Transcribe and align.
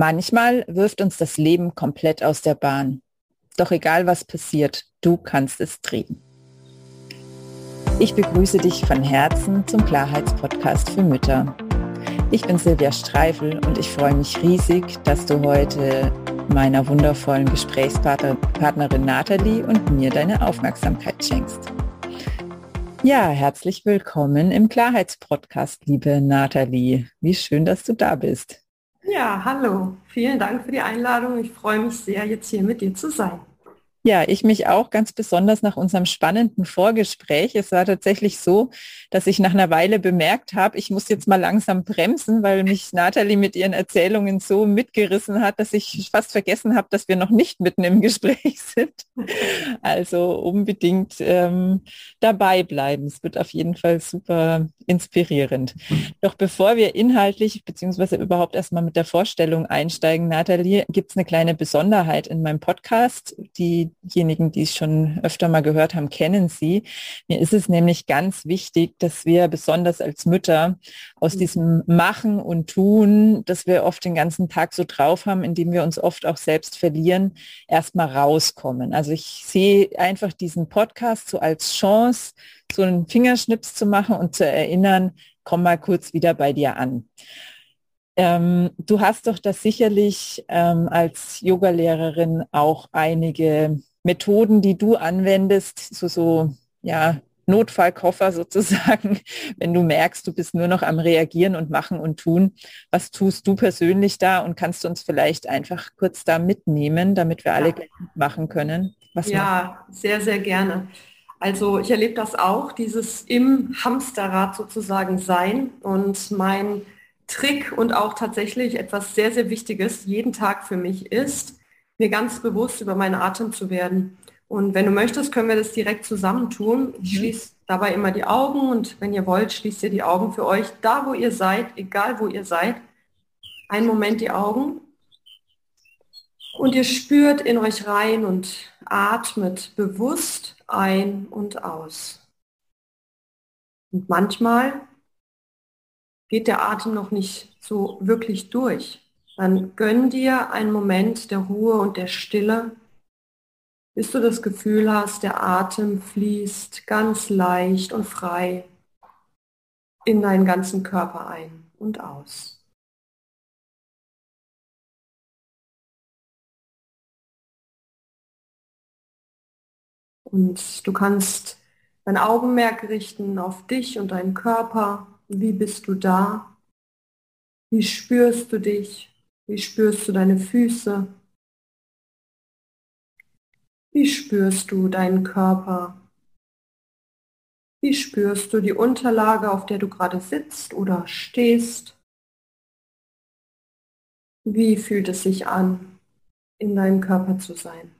Manchmal 0.00 0.64
wirft 0.68 1.00
uns 1.00 1.16
das 1.16 1.38
Leben 1.38 1.74
komplett 1.74 2.22
aus 2.22 2.40
der 2.40 2.54
Bahn. 2.54 3.02
Doch 3.56 3.72
egal 3.72 4.06
was 4.06 4.24
passiert, 4.24 4.84
du 5.00 5.16
kannst 5.16 5.60
es 5.60 5.80
drehen. 5.80 6.22
Ich 7.98 8.14
begrüße 8.14 8.58
dich 8.58 8.86
von 8.86 9.02
Herzen 9.02 9.66
zum 9.66 9.84
Klarheitspodcast 9.84 10.90
für 10.90 11.02
Mütter. 11.02 11.52
Ich 12.30 12.42
bin 12.42 12.58
Silvia 12.58 12.92
Streifel 12.92 13.58
und 13.66 13.76
ich 13.76 13.88
freue 13.88 14.14
mich 14.14 14.40
riesig, 14.40 14.84
dass 15.02 15.26
du 15.26 15.40
heute 15.40 16.12
meiner 16.46 16.86
wundervollen 16.86 17.50
Gesprächspartnerin 17.50 19.04
Nathalie 19.04 19.66
und 19.66 19.90
mir 19.90 20.10
deine 20.10 20.46
Aufmerksamkeit 20.46 21.24
schenkst. 21.24 21.72
Ja, 23.02 23.30
herzlich 23.30 23.84
willkommen 23.84 24.52
im 24.52 24.68
Klarheitspodcast, 24.68 25.86
liebe 25.86 26.20
Nathalie. 26.20 27.08
Wie 27.20 27.34
schön, 27.34 27.64
dass 27.64 27.82
du 27.82 27.94
da 27.94 28.14
bist. 28.14 28.67
Ja, 29.10 29.42
hallo. 29.44 29.96
Vielen 30.06 30.38
Dank 30.38 30.64
für 30.64 30.70
die 30.70 30.80
Einladung. 30.80 31.38
Ich 31.38 31.50
freue 31.50 31.78
mich 31.80 31.96
sehr, 31.96 32.26
jetzt 32.26 32.50
hier 32.50 32.62
mit 32.62 32.80
dir 32.82 32.94
zu 32.94 33.10
sein. 33.10 33.40
Ja, 34.04 34.22
ich 34.26 34.44
mich 34.44 34.68
auch 34.68 34.90
ganz 34.90 35.12
besonders 35.12 35.62
nach 35.62 35.76
unserem 35.76 36.06
spannenden 36.06 36.64
Vorgespräch. 36.64 37.54
Es 37.54 37.72
war 37.72 37.84
tatsächlich 37.84 38.38
so, 38.38 38.70
dass 39.10 39.26
ich 39.26 39.38
nach 39.38 39.52
einer 39.52 39.70
Weile 39.70 39.98
bemerkt 39.98 40.54
habe, 40.54 40.78
ich 40.78 40.90
muss 40.90 41.08
jetzt 41.08 41.26
mal 41.26 41.40
langsam 41.40 41.84
bremsen, 41.84 42.42
weil 42.42 42.62
mich 42.62 42.92
Nathalie 42.92 43.36
mit 43.36 43.56
ihren 43.56 43.72
Erzählungen 43.72 44.38
so 44.38 44.66
mitgerissen 44.66 45.42
hat, 45.42 45.58
dass 45.58 45.72
ich 45.72 46.08
fast 46.12 46.32
vergessen 46.32 46.76
habe, 46.76 46.88
dass 46.90 47.08
wir 47.08 47.16
noch 47.16 47.30
nicht 47.30 47.60
mitten 47.60 47.84
im 47.84 48.00
Gespräch 48.08 48.60
sind. 48.60 48.92
Also 49.82 50.32
unbedingt 50.36 51.16
ähm, 51.18 51.82
dabei 52.20 52.62
bleiben. 52.62 53.06
Es 53.06 53.22
wird 53.22 53.36
auf 53.36 53.50
jeden 53.50 53.76
Fall 53.76 54.00
super 54.00 54.66
inspirierend. 54.86 55.74
Doch 56.20 56.34
bevor 56.34 56.76
wir 56.76 56.94
inhaltlich 56.94 57.64
beziehungsweise 57.64 58.16
überhaupt 58.16 58.54
erstmal 58.54 58.82
mit 58.82 58.96
der 58.96 59.04
Vorstellung 59.04 59.66
einsteigen, 59.66 60.28
Nathalie, 60.28 60.84
gibt 60.88 61.10
es 61.10 61.16
eine 61.16 61.24
kleine 61.24 61.54
Besonderheit 61.54 62.26
in 62.26 62.42
meinem 62.42 62.60
Podcast, 62.60 63.36
die 63.58 63.87
diejenigen, 64.02 64.50
die 64.50 64.62
es 64.62 64.74
schon 64.74 65.20
öfter 65.22 65.48
mal 65.48 65.62
gehört 65.62 65.94
haben, 65.94 66.08
kennen 66.08 66.48
sie. 66.48 66.82
Mir 67.28 67.40
ist 67.40 67.52
es 67.52 67.68
nämlich 67.68 68.06
ganz 68.06 68.46
wichtig, 68.46 68.98
dass 68.98 69.24
wir 69.24 69.48
besonders 69.48 70.00
als 70.00 70.26
Mütter 70.26 70.78
aus 71.16 71.34
mhm. 71.34 71.38
diesem 71.38 71.82
Machen 71.86 72.40
und 72.40 72.70
Tun, 72.70 73.44
das 73.44 73.66
wir 73.66 73.84
oft 73.84 74.04
den 74.04 74.14
ganzen 74.14 74.48
Tag 74.48 74.74
so 74.74 74.84
drauf 74.86 75.26
haben, 75.26 75.44
indem 75.44 75.72
wir 75.72 75.82
uns 75.82 75.98
oft 75.98 76.26
auch 76.26 76.36
selbst 76.36 76.78
verlieren, 76.78 77.34
erstmal 77.66 78.08
rauskommen. 78.16 78.94
Also 78.94 79.12
ich 79.12 79.42
sehe 79.46 79.90
einfach 79.98 80.32
diesen 80.32 80.68
Podcast 80.68 81.28
so 81.28 81.40
als 81.40 81.74
Chance, 81.74 82.32
so 82.72 82.82
einen 82.82 83.06
Fingerschnips 83.06 83.74
zu 83.74 83.86
machen 83.86 84.16
und 84.16 84.34
zu 84.34 84.44
erinnern, 84.44 85.12
komm 85.44 85.62
mal 85.62 85.78
kurz 85.78 86.12
wieder 86.12 86.34
bei 86.34 86.52
dir 86.52 86.76
an. 86.76 87.08
Ähm, 88.18 88.70
du 88.78 88.98
hast 89.00 89.28
doch 89.28 89.38
das 89.38 89.62
sicherlich 89.62 90.44
ähm, 90.48 90.88
als 90.90 91.40
Yogalehrerin 91.40 92.42
auch 92.50 92.88
einige 92.90 93.80
Methoden, 94.02 94.60
die 94.60 94.76
du 94.76 94.96
anwendest, 94.96 95.94
so, 95.94 96.08
so 96.08 96.52
ja, 96.82 97.20
Notfallkoffer 97.46 98.32
sozusagen, 98.32 99.20
wenn 99.56 99.72
du 99.72 99.84
merkst, 99.84 100.26
du 100.26 100.32
bist 100.32 100.52
nur 100.52 100.66
noch 100.66 100.82
am 100.82 100.98
Reagieren 100.98 101.54
und 101.54 101.70
Machen 101.70 102.00
und 102.00 102.18
Tun. 102.18 102.54
Was 102.90 103.12
tust 103.12 103.46
du 103.46 103.54
persönlich 103.54 104.18
da 104.18 104.40
und 104.40 104.56
kannst 104.56 104.82
du 104.82 104.88
uns 104.88 105.02
vielleicht 105.02 105.48
einfach 105.48 105.90
kurz 105.96 106.24
da 106.24 106.40
mitnehmen, 106.40 107.14
damit 107.14 107.44
wir 107.44 107.54
alle 107.54 107.68
ja. 107.68 107.84
machen 108.16 108.48
können? 108.48 108.96
Was 109.14 109.28
ja, 109.28 109.84
machst? 109.86 110.02
sehr, 110.02 110.20
sehr 110.20 110.40
gerne. 110.40 110.88
Also 111.38 111.78
ich 111.78 111.92
erlebe 111.92 112.14
das 112.14 112.34
auch, 112.34 112.72
dieses 112.72 113.22
im 113.22 113.76
Hamsterrad 113.84 114.56
sozusagen 114.56 115.18
sein 115.18 115.70
und 115.82 116.32
mein 116.32 116.82
Trick 117.28 117.76
und 117.76 117.92
auch 117.92 118.14
tatsächlich 118.14 118.78
etwas 118.78 119.14
sehr, 119.14 119.30
sehr 119.30 119.50
Wichtiges 119.50 120.06
jeden 120.06 120.32
Tag 120.32 120.66
für 120.66 120.76
mich 120.76 121.12
ist, 121.12 121.60
mir 121.98 122.08
ganz 122.08 122.40
bewusst 122.40 122.80
über 122.80 122.96
meinen 122.96 123.14
Atem 123.14 123.52
zu 123.52 123.70
werden. 123.70 124.18
Und 124.48 124.74
wenn 124.74 124.86
du 124.86 124.90
möchtest, 124.90 125.30
können 125.30 125.48
wir 125.48 125.56
das 125.56 125.72
direkt 125.72 126.06
zusammen 126.06 126.50
tun. 126.50 126.94
Ich 127.02 127.12
mhm. 127.12 127.16
schließe 127.16 127.50
dabei 127.66 127.92
immer 127.92 128.10
die 128.10 128.24
Augen 128.24 128.70
und 128.70 128.98
wenn 129.00 129.12
ihr 129.12 129.26
wollt, 129.26 129.52
schließt 129.52 129.82
ihr 129.82 129.90
die 129.90 130.02
Augen 130.02 130.32
für 130.32 130.46
euch, 130.46 130.66
da 130.80 131.06
wo 131.06 131.12
ihr 131.12 131.30
seid, 131.30 131.66
egal 131.76 132.18
wo 132.18 132.26
ihr 132.26 132.44
seid. 132.44 132.76
Einen 133.68 133.86
Moment 133.86 134.22
die 134.22 134.30
Augen. 134.30 134.80
Und 136.58 136.74
ihr 136.74 136.84
spürt 136.84 137.42
in 137.42 137.58
euch 137.58 137.86
rein 137.86 138.24
und 138.24 138.72
atmet 138.86 139.76
bewusst 139.76 140.56
ein 140.66 141.26
und 141.30 141.62
aus. 141.62 142.26
Und 143.92 144.08
manchmal 144.08 144.87
geht 146.28 146.46
der 146.46 146.62
Atem 146.68 146.94
noch 146.94 147.10
nicht 147.10 147.56
so 147.60 147.98
wirklich 148.00 148.50
durch, 148.50 149.00
dann 149.36 149.76
gönn 149.76 150.10
dir 150.10 150.52
einen 150.52 150.72
Moment 150.72 151.30
der 151.30 151.38
Ruhe 151.38 151.74
und 151.74 151.96
der 151.96 152.08
Stille, 152.08 152.72
bis 153.94 154.10
du 154.10 154.20
das 154.20 154.42
Gefühl 154.42 154.92
hast, 154.92 155.22
der 155.22 155.42
Atem 155.42 156.02
fließt 156.02 156.86
ganz 156.86 157.30
leicht 157.30 157.92
und 157.92 158.04
frei 158.04 158.64
in 160.04 160.22
deinen 160.22 160.44
ganzen 160.44 160.82
Körper 160.82 161.28
ein 161.28 161.70
und 161.78 162.00
aus. 162.00 162.58
Und 170.24 170.86
du 170.86 170.92
kannst 170.92 171.58
dein 172.04 172.16
Augenmerk 172.16 172.88
richten 172.88 173.38
auf 173.38 173.66
dich 173.66 173.98
und 173.98 174.08
deinen 174.10 174.34
Körper 174.34 175.17
wie 175.28 175.52
bist 175.52 175.86
du 175.86 175.94
da? 175.94 176.56
Wie 177.70 177.82
spürst 177.82 178.50
du 178.52 178.60
dich? 178.60 179.10
Wie 179.46 179.58
spürst 179.58 180.08
du 180.08 180.12
deine 180.12 180.38
Füße? 180.38 181.06
Wie 183.92 184.06
spürst 184.06 184.70
du 184.70 184.88
deinen 184.88 185.24
Körper? 185.24 186.00
Wie 187.82 187.94
spürst 187.94 188.52
du 188.52 188.60
die 188.60 188.72
Unterlage, 188.72 189.50
auf 189.50 189.66
der 189.66 189.78
du 189.78 189.88
gerade 189.88 190.20
sitzt 190.20 190.74
oder 190.74 191.06
stehst? 191.06 191.96
Wie 194.44 194.76
fühlt 194.76 195.08
es 195.08 195.22
sich 195.22 195.46
an, 195.46 195.98
in 196.58 196.74
deinem 196.74 197.00
Körper 197.00 197.38
zu 197.38 197.54
sein? 197.54 197.94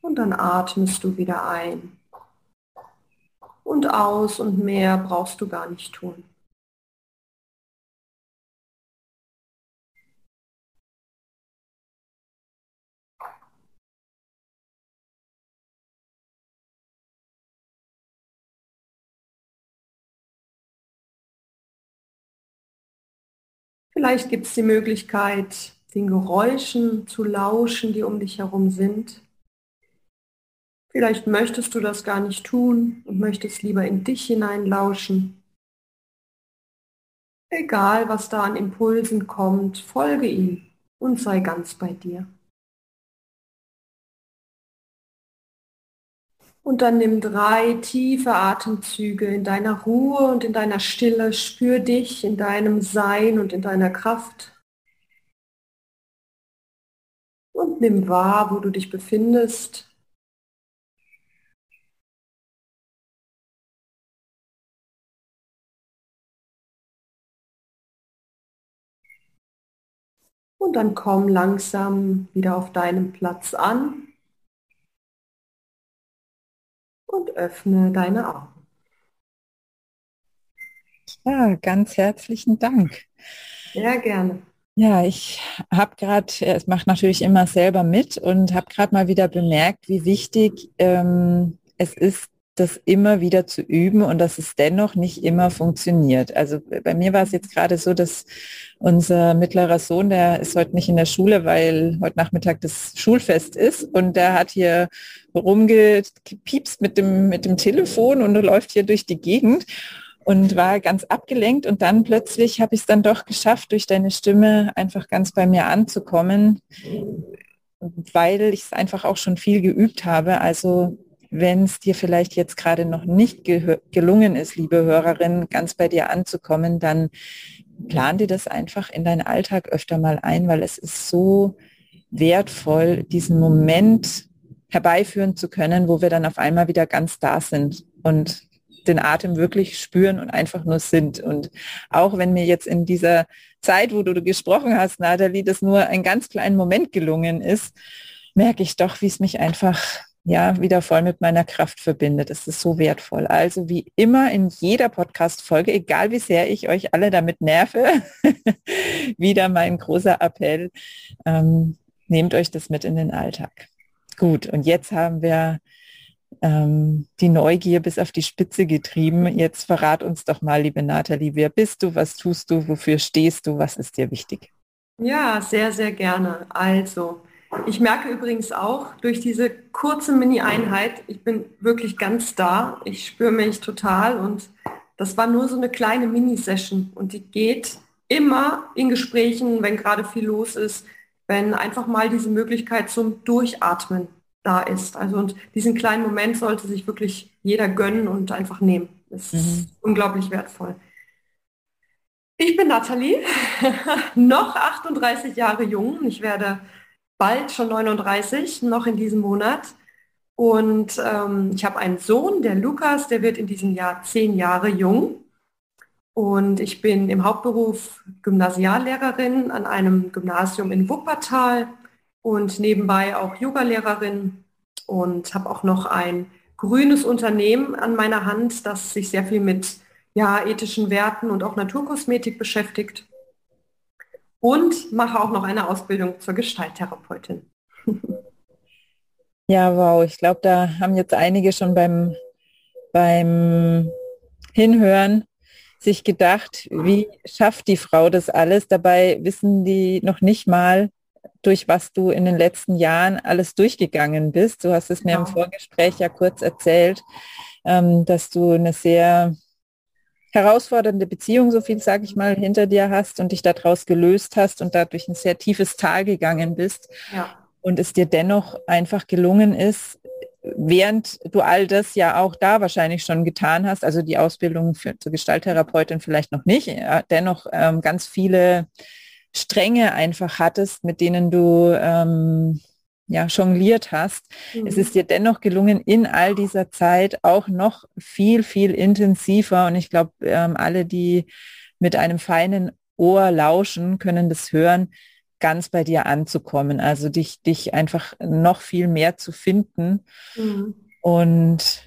Und 0.00 0.14
dann 0.16 0.32
atmest 0.32 1.02
du 1.02 1.16
wieder 1.16 1.48
ein 1.48 1.97
und 3.68 3.86
aus 3.92 4.40
und 4.40 4.58
mehr 4.58 4.96
brauchst 4.98 5.40
du 5.40 5.46
gar 5.48 5.68
nicht 5.70 5.92
tun. 5.92 6.24
Vielleicht 23.92 24.30
gibt 24.30 24.46
es 24.46 24.54
die 24.54 24.62
Möglichkeit, 24.62 25.74
den 25.94 26.06
Geräuschen 26.06 27.06
zu 27.06 27.22
lauschen, 27.22 27.92
die 27.92 28.02
um 28.02 28.18
dich 28.18 28.38
herum 28.38 28.70
sind. 28.70 29.20
Vielleicht 30.98 31.28
möchtest 31.28 31.76
du 31.76 31.80
das 31.80 32.02
gar 32.02 32.18
nicht 32.18 32.44
tun 32.44 33.04
und 33.06 33.20
möchtest 33.20 33.62
lieber 33.62 33.86
in 33.86 34.02
dich 34.02 34.26
hineinlauschen. 34.26 35.40
Egal, 37.50 38.08
was 38.08 38.28
da 38.28 38.42
an 38.42 38.56
Impulsen 38.56 39.28
kommt, 39.28 39.78
folge 39.78 40.26
ihm 40.26 40.66
und 40.98 41.20
sei 41.20 41.38
ganz 41.38 41.76
bei 41.76 41.92
dir. 41.92 42.26
Und 46.64 46.82
dann 46.82 46.98
nimm 46.98 47.20
drei 47.20 47.74
tiefe 47.74 48.34
Atemzüge 48.34 49.26
in 49.26 49.44
deiner 49.44 49.82
Ruhe 49.82 50.32
und 50.32 50.42
in 50.42 50.52
deiner 50.52 50.80
Stille. 50.80 51.32
Spür 51.32 51.78
dich 51.78 52.24
in 52.24 52.36
deinem 52.36 52.82
Sein 52.82 53.38
und 53.38 53.52
in 53.52 53.62
deiner 53.62 53.90
Kraft. 53.90 54.52
Und 57.52 57.80
nimm 57.80 58.08
wahr, 58.08 58.50
wo 58.50 58.58
du 58.58 58.70
dich 58.70 58.90
befindest 58.90 59.88
Und 70.58 70.74
dann 70.74 70.94
komm 70.94 71.28
langsam 71.28 72.28
wieder 72.34 72.56
auf 72.56 72.72
deinem 72.72 73.12
Platz 73.12 73.54
an 73.54 74.08
und 77.06 77.30
öffne 77.36 77.92
deine 77.92 78.28
Augen. 78.28 78.48
Ja, 81.24 81.54
ganz 81.54 81.96
herzlichen 81.96 82.58
Dank. 82.58 83.04
Sehr 83.72 83.98
gerne. 83.98 84.42
Ja, 84.74 85.04
ich 85.04 85.40
habe 85.72 85.96
gerade, 85.96 86.32
es 86.40 86.66
macht 86.68 86.86
natürlich 86.86 87.22
immer 87.22 87.46
selber 87.46 87.82
mit 87.82 88.16
und 88.16 88.54
habe 88.54 88.66
gerade 88.72 88.94
mal 88.94 89.08
wieder 89.08 89.26
bemerkt, 89.26 89.88
wie 89.88 90.04
wichtig 90.04 90.70
ähm, 90.78 91.58
es 91.78 91.94
ist, 91.94 92.28
das 92.58 92.80
immer 92.84 93.20
wieder 93.20 93.46
zu 93.46 93.62
üben 93.62 94.02
und 94.02 94.18
dass 94.18 94.38
es 94.38 94.54
dennoch 94.56 94.94
nicht 94.94 95.24
immer 95.24 95.50
funktioniert. 95.50 96.36
Also 96.36 96.60
bei 96.84 96.94
mir 96.94 97.12
war 97.12 97.22
es 97.22 97.32
jetzt 97.32 97.52
gerade 97.52 97.78
so, 97.78 97.94
dass 97.94 98.24
unser 98.78 99.34
mittlerer 99.34 99.78
Sohn, 99.78 100.10
der 100.10 100.40
ist 100.40 100.56
heute 100.56 100.74
nicht 100.74 100.88
in 100.88 100.96
der 100.96 101.06
Schule, 101.06 101.44
weil 101.44 101.98
heute 102.00 102.16
Nachmittag 102.16 102.60
das 102.60 102.92
Schulfest 102.96 103.56
ist 103.56 103.84
und 103.84 104.16
der 104.16 104.34
hat 104.34 104.50
hier 104.50 104.88
rumgepiepst 105.34 106.80
mit 106.80 106.98
dem, 106.98 107.28
mit 107.28 107.44
dem 107.44 107.56
Telefon 107.56 108.22
und 108.22 108.34
läuft 108.34 108.72
hier 108.72 108.84
durch 108.84 109.06
die 109.06 109.20
Gegend 109.20 109.66
und 110.24 110.56
war 110.56 110.80
ganz 110.80 111.04
abgelenkt 111.04 111.66
und 111.66 111.80
dann 111.80 112.04
plötzlich 112.04 112.60
habe 112.60 112.74
ich 112.74 112.82
es 112.82 112.86
dann 112.86 113.02
doch 113.02 113.24
geschafft, 113.24 113.72
durch 113.72 113.86
deine 113.86 114.10
Stimme 114.10 114.72
einfach 114.76 115.08
ganz 115.08 115.32
bei 115.32 115.46
mir 115.46 115.66
anzukommen, 115.66 116.60
weil 118.12 118.52
ich 118.52 118.64
es 118.64 118.72
einfach 118.72 119.04
auch 119.04 119.16
schon 119.16 119.36
viel 119.36 119.62
geübt 119.62 120.04
habe. 120.04 120.40
Also 120.40 120.98
wenn 121.30 121.64
es 121.64 121.78
dir 121.78 121.94
vielleicht 121.94 122.34
jetzt 122.36 122.56
gerade 122.56 122.84
noch 122.84 123.04
nicht 123.04 123.44
gelungen 123.44 124.36
ist, 124.36 124.56
liebe 124.56 124.76
Hörerin, 124.76 125.48
ganz 125.50 125.74
bei 125.74 125.88
dir 125.88 126.10
anzukommen, 126.10 126.78
dann 126.78 127.10
plan 127.88 128.18
dir 128.18 128.26
das 128.26 128.46
einfach 128.46 128.90
in 128.90 129.04
deinen 129.04 129.22
Alltag 129.22 129.68
öfter 129.68 129.98
mal 129.98 130.18
ein, 130.22 130.48
weil 130.48 130.62
es 130.62 130.78
ist 130.78 131.08
so 131.08 131.56
wertvoll, 132.10 133.04
diesen 133.04 133.38
Moment 133.38 134.26
herbeiführen 134.70 135.36
zu 135.36 135.48
können, 135.48 135.88
wo 135.88 136.02
wir 136.02 136.10
dann 136.10 136.26
auf 136.26 136.38
einmal 136.38 136.68
wieder 136.68 136.86
ganz 136.86 137.18
da 137.18 137.40
sind 137.40 137.84
und 138.02 138.42
den 138.86 138.98
Atem 138.98 139.36
wirklich 139.36 139.78
spüren 139.78 140.18
und 140.18 140.30
einfach 140.30 140.64
nur 140.64 140.80
sind. 140.80 141.20
Und 141.20 141.50
auch 141.90 142.16
wenn 142.16 142.32
mir 142.32 142.44
jetzt 142.44 142.66
in 142.66 142.86
dieser 142.86 143.26
Zeit, 143.60 143.92
wo 143.92 144.02
du 144.02 144.22
gesprochen 144.22 144.76
hast, 144.76 145.00
Nathalie, 145.00 145.44
das 145.44 145.62
nur 145.62 145.86
ein 145.86 146.02
ganz 146.02 146.28
kleinen 146.28 146.56
Moment 146.56 146.92
gelungen 146.92 147.40
ist, 147.40 147.74
merke 148.34 148.62
ich 148.62 148.76
doch, 148.76 149.00
wie 149.02 149.06
es 149.06 149.20
mich 149.20 149.40
einfach 149.40 149.80
ja, 150.28 150.60
wieder 150.60 150.82
voll 150.82 151.00
mit 151.00 151.22
meiner 151.22 151.42
Kraft 151.44 151.80
verbindet. 151.80 152.28
Es 152.28 152.46
ist 152.46 152.60
so 152.60 152.76
wertvoll. 152.76 153.26
Also 153.26 153.68
wie 153.70 153.86
immer 153.96 154.30
in 154.30 154.48
jeder 154.48 154.90
Podcast-Folge, 154.90 155.72
egal 155.72 156.10
wie 156.10 156.18
sehr 156.18 156.50
ich 156.50 156.68
euch 156.68 156.92
alle 156.92 157.10
damit 157.10 157.40
nerve, 157.40 158.02
wieder 159.16 159.48
mein 159.48 159.78
großer 159.78 160.20
Appell, 160.20 160.70
ähm, 161.24 161.78
nehmt 162.08 162.34
euch 162.34 162.50
das 162.50 162.68
mit 162.68 162.84
in 162.84 162.96
den 162.96 163.10
Alltag. 163.10 163.68
Gut, 164.18 164.46
und 164.46 164.66
jetzt 164.66 164.92
haben 164.92 165.22
wir 165.22 165.60
ähm, 166.42 167.06
die 167.20 167.30
Neugier 167.30 167.80
bis 167.80 167.98
auf 167.98 168.12
die 168.12 168.22
Spitze 168.22 168.66
getrieben. 168.66 169.26
Jetzt 169.38 169.64
verrat 169.64 170.02
uns 170.02 170.24
doch 170.24 170.42
mal, 170.42 170.60
liebe 170.60 170.82
Nathalie, 170.82 171.36
wer 171.36 171.48
bist 171.48 171.82
du, 171.82 171.94
was 171.94 172.16
tust 172.16 172.50
du, 172.50 172.68
wofür 172.68 172.98
stehst 172.98 173.46
du, 173.46 173.56
was 173.56 173.78
ist 173.78 173.96
dir 173.96 174.10
wichtig? 174.10 174.52
Ja, 175.00 175.40
sehr, 175.40 175.72
sehr 175.72 175.92
gerne. 175.92 176.44
Also, 176.50 177.22
ich 177.66 177.80
merke 177.80 178.08
übrigens 178.08 178.52
auch 178.52 178.94
durch 179.00 179.20
diese 179.20 179.50
kurze 179.72 180.12
Mini-Einheit, 180.12 181.02
ich 181.06 181.22
bin 181.22 181.46
wirklich 181.60 181.96
ganz 181.96 182.34
da. 182.34 182.80
Ich 182.84 183.06
spüre 183.06 183.32
mich 183.32 183.60
total 183.60 184.18
und 184.18 184.48
das 184.96 185.16
war 185.16 185.26
nur 185.26 185.48
so 185.48 185.56
eine 185.56 185.70
kleine 185.70 186.06
Mini-Session 186.06 186.92
und 186.94 187.12
die 187.12 187.20
geht 187.20 187.78
immer 188.08 188.64
in 188.74 188.88
Gesprächen, 188.88 189.62
wenn 189.62 189.76
gerade 189.76 190.04
viel 190.04 190.26
los 190.26 190.56
ist, 190.56 190.86
wenn 191.26 191.54
einfach 191.54 191.86
mal 191.86 192.08
diese 192.08 192.28
Möglichkeit 192.28 192.90
zum 192.90 193.24
Durchatmen 193.24 194.08
da 194.42 194.60
ist. 194.60 194.96
Also 194.96 195.16
und 195.16 195.34
diesen 195.54 195.74
kleinen 195.74 196.02
Moment 196.02 196.36
sollte 196.36 196.66
sich 196.66 196.86
wirklich 196.86 197.30
jeder 197.42 197.68
gönnen 197.68 198.08
und 198.08 198.32
einfach 198.32 198.60
nehmen. 198.60 198.88
Das 199.10 199.32
mhm. 199.32 199.38
ist 199.38 199.68
unglaublich 199.80 200.30
wertvoll. 200.30 200.74
Ich 202.36 202.56
bin 202.56 202.68
Nathalie, 202.68 203.20
noch 204.14 204.54
38 204.54 205.34
Jahre 205.36 205.64
jung. 205.64 206.04
Ich 206.04 206.20
werde 206.20 206.60
bald 207.18 207.50
schon 207.52 207.68
39, 207.68 208.62
noch 208.62 208.86
in 208.86 208.96
diesem 208.96 209.20
Monat. 209.20 209.74
Und 210.36 211.00
ähm, 211.04 211.50
ich 211.54 211.64
habe 211.64 211.78
einen 211.78 211.98
Sohn, 211.98 212.42
der 212.42 212.54
Lukas, 212.54 213.08
der 213.08 213.22
wird 213.22 213.38
in 213.38 213.46
diesem 213.46 213.74
Jahr 213.74 214.02
zehn 214.04 214.36
Jahre 214.36 214.68
jung. 214.68 215.24
Und 216.14 216.60
ich 216.60 216.80
bin 216.80 217.10
im 217.10 217.24
Hauptberuf 217.24 218.04
Gymnasiallehrerin 218.22 219.50
an 219.50 219.66
einem 219.66 220.12
Gymnasium 220.12 220.72
in 220.72 220.88
Wuppertal 220.88 221.68
und 222.22 222.60
nebenbei 222.60 223.16
auch 223.16 223.36
Yogalehrerin 223.36 224.44
und 224.86 225.34
habe 225.34 225.50
auch 225.50 225.62
noch 225.62 225.86
ein 225.86 226.30
grünes 226.56 227.04
Unternehmen 227.04 227.74
an 227.74 227.96
meiner 227.96 228.24
Hand, 228.26 228.66
das 228.66 228.92
sich 228.92 229.10
sehr 229.10 229.24
viel 229.24 229.40
mit 229.40 229.78
ja, 230.14 230.44
ethischen 230.44 230.90
Werten 230.90 231.30
und 231.30 231.42
auch 231.42 231.56
Naturkosmetik 231.56 232.38
beschäftigt 232.38 233.07
und 234.40 234.92
mache 234.92 235.20
auch 235.20 235.30
noch 235.30 235.42
eine 235.44 235.68
Ausbildung 235.68 236.20
zur 236.20 236.34
Gestalttherapeutin. 236.34 237.50
Ja, 239.50 239.74
wow, 239.74 240.04
ich 240.04 240.18
glaube, 240.18 240.40
da 240.42 240.78
haben 240.78 240.94
jetzt 240.94 241.14
einige 241.14 241.52
schon 241.52 241.74
beim, 241.74 242.14
beim 242.92 243.90
Hinhören 244.52 245.24
sich 245.78 246.04
gedacht, 246.04 246.68
wie 246.70 247.08
schafft 247.24 247.66
die 247.66 247.78
Frau 247.78 248.10
das 248.10 248.28
alles? 248.28 248.68
Dabei 248.68 249.18
wissen 249.22 249.64
die 249.64 250.00
noch 250.02 250.20
nicht 250.20 250.46
mal, 250.46 250.90
durch 251.40 251.66
was 251.66 251.92
du 251.94 252.10
in 252.10 252.26
den 252.26 252.36
letzten 252.36 252.76
Jahren 252.76 253.18
alles 253.20 253.54
durchgegangen 253.54 254.32
bist. 254.32 254.64
Du 254.64 254.72
hast 254.74 254.90
es 254.90 255.02
mir 255.02 255.12
ja. 255.12 255.18
im 255.18 255.24
genau. 255.24 255.36
Vorgespräch 255.36 255.98
ja 255.98 256.10
kurz 256.10 256.42
erzählt, 256.42 257.00
ähm, 257.64 258.04
dass 258.04 258.28
du 258.28 258.50
eine 258.52 258.74
sehr 258.74 259.34
herausfordernde 260.32 261.06
Beziehung, 261.06 261.50
so 261.50 261.60
viel 261.60 261.80
sage 261.80 262.04
ich 262.04 262.16
mal, 262.16 262.34
hinter 262.34 262.66
dir 262.66 262.90
hast 262.90 263.20
und 263.20 263.32
dich 263.32 263.42
daraus 263.42 263.86
gelöst 263.86 264.36
hast 264.36 264.62
und 264.62 264.74
dadurch 264.74 265.08
ein 265.08 265.14
sehr 265.14 265.38
tiefes 265.38 265.76
Tal 265.76 266.04
gegangen 266.04 266.54
bist. 266.54 266.88
Ja. 267.12 267.36
Und 267.60 267.78
es 267.78 267.92
dir 267.92 268.06
dennoch 268.06 268.58
einfach 268.66 269.06
gelungen 269.06 269.54
ist, 269.54 269.98
während 270.42 271.18
du 271.32 271.40
all 271.40 271.66
das 271.66 271.94
ja 271.94 272.20
auch 272.20 272.36
da 272.36 272.60
wahrscheinlich 272.60 273.04
schon 273.04 273.24
getan 273.24 273.66
hast, 273.66 273.84
also 273.84 274.02
die 274.02 274.18
Ausbildung 274.18 274.74
für, 274.74 274.98
zur 274.98 275.12
Gestalttherapeutin 275.12 276.00
vielleicht 276.00 276.32
noch 276.32 276.44
nicht, 276.44 276.68
ja, 276.68 277.02
dennoch 277.02 277.46
ähm, 277.52 277.80
ganz 277.80 278.06
viele 278.06 278.66
Stränge 279.34 279.92
einfach 279.92 280.38
hattest, 280.38 280.84
mit 280.84 281.00
denen 281.00 281.30
du 281.30 281.76
ähm, 281.78 282.60
ja, 283.08 283.26
jongliert 283.26 283.90
hast. 283.90 284.26
Mhm. 284.54 284.66
Es 284.66 284.76
ist 284.76 284.94
dir 284.94 285.02
dennoch 285.02 285.40
gelungen, 285.40 285.80
in 285.80 286.06
all 286.06 286.34
dieser 286.34 286.70
Zeit 286.70 287.18
auch 287.22 287.48
noch 287.48 287.84
viel, 287.98 288.42
viel 288.42 288.72
intensiver 288.72 289.66
und 289.66 289.74
ich 289.74 289.90
glaube, 289.90 290.12
ähm, 290.22 290.56
alle, 290.56 290.84
die 290.84 291.26
mit 291.78 291.96
einem 291.96 292.18
feinen 292.18 292.72
Ohr 292.96 293.30
lauschen, 293.30 293.98
können 293.98 294.28
das 294.28 294.52
hören, 294.52 294.92
ganz 295.40 295.68
bei 295.68 295.84
dir 295.84 296.06
anzukommen. 296.06 296.80
Also 296.80 297.08
dich, 297.08 297.42
dich 297.42 297.72
einfach 297.72 298.14
noch 298.20 298.60
viel 298.60 298.88
mehr 298.88 299.16
zu 299.16 299.32
finden. 299.32 300.04
Mhm. 300.36 300.74
Und 301.00 301.84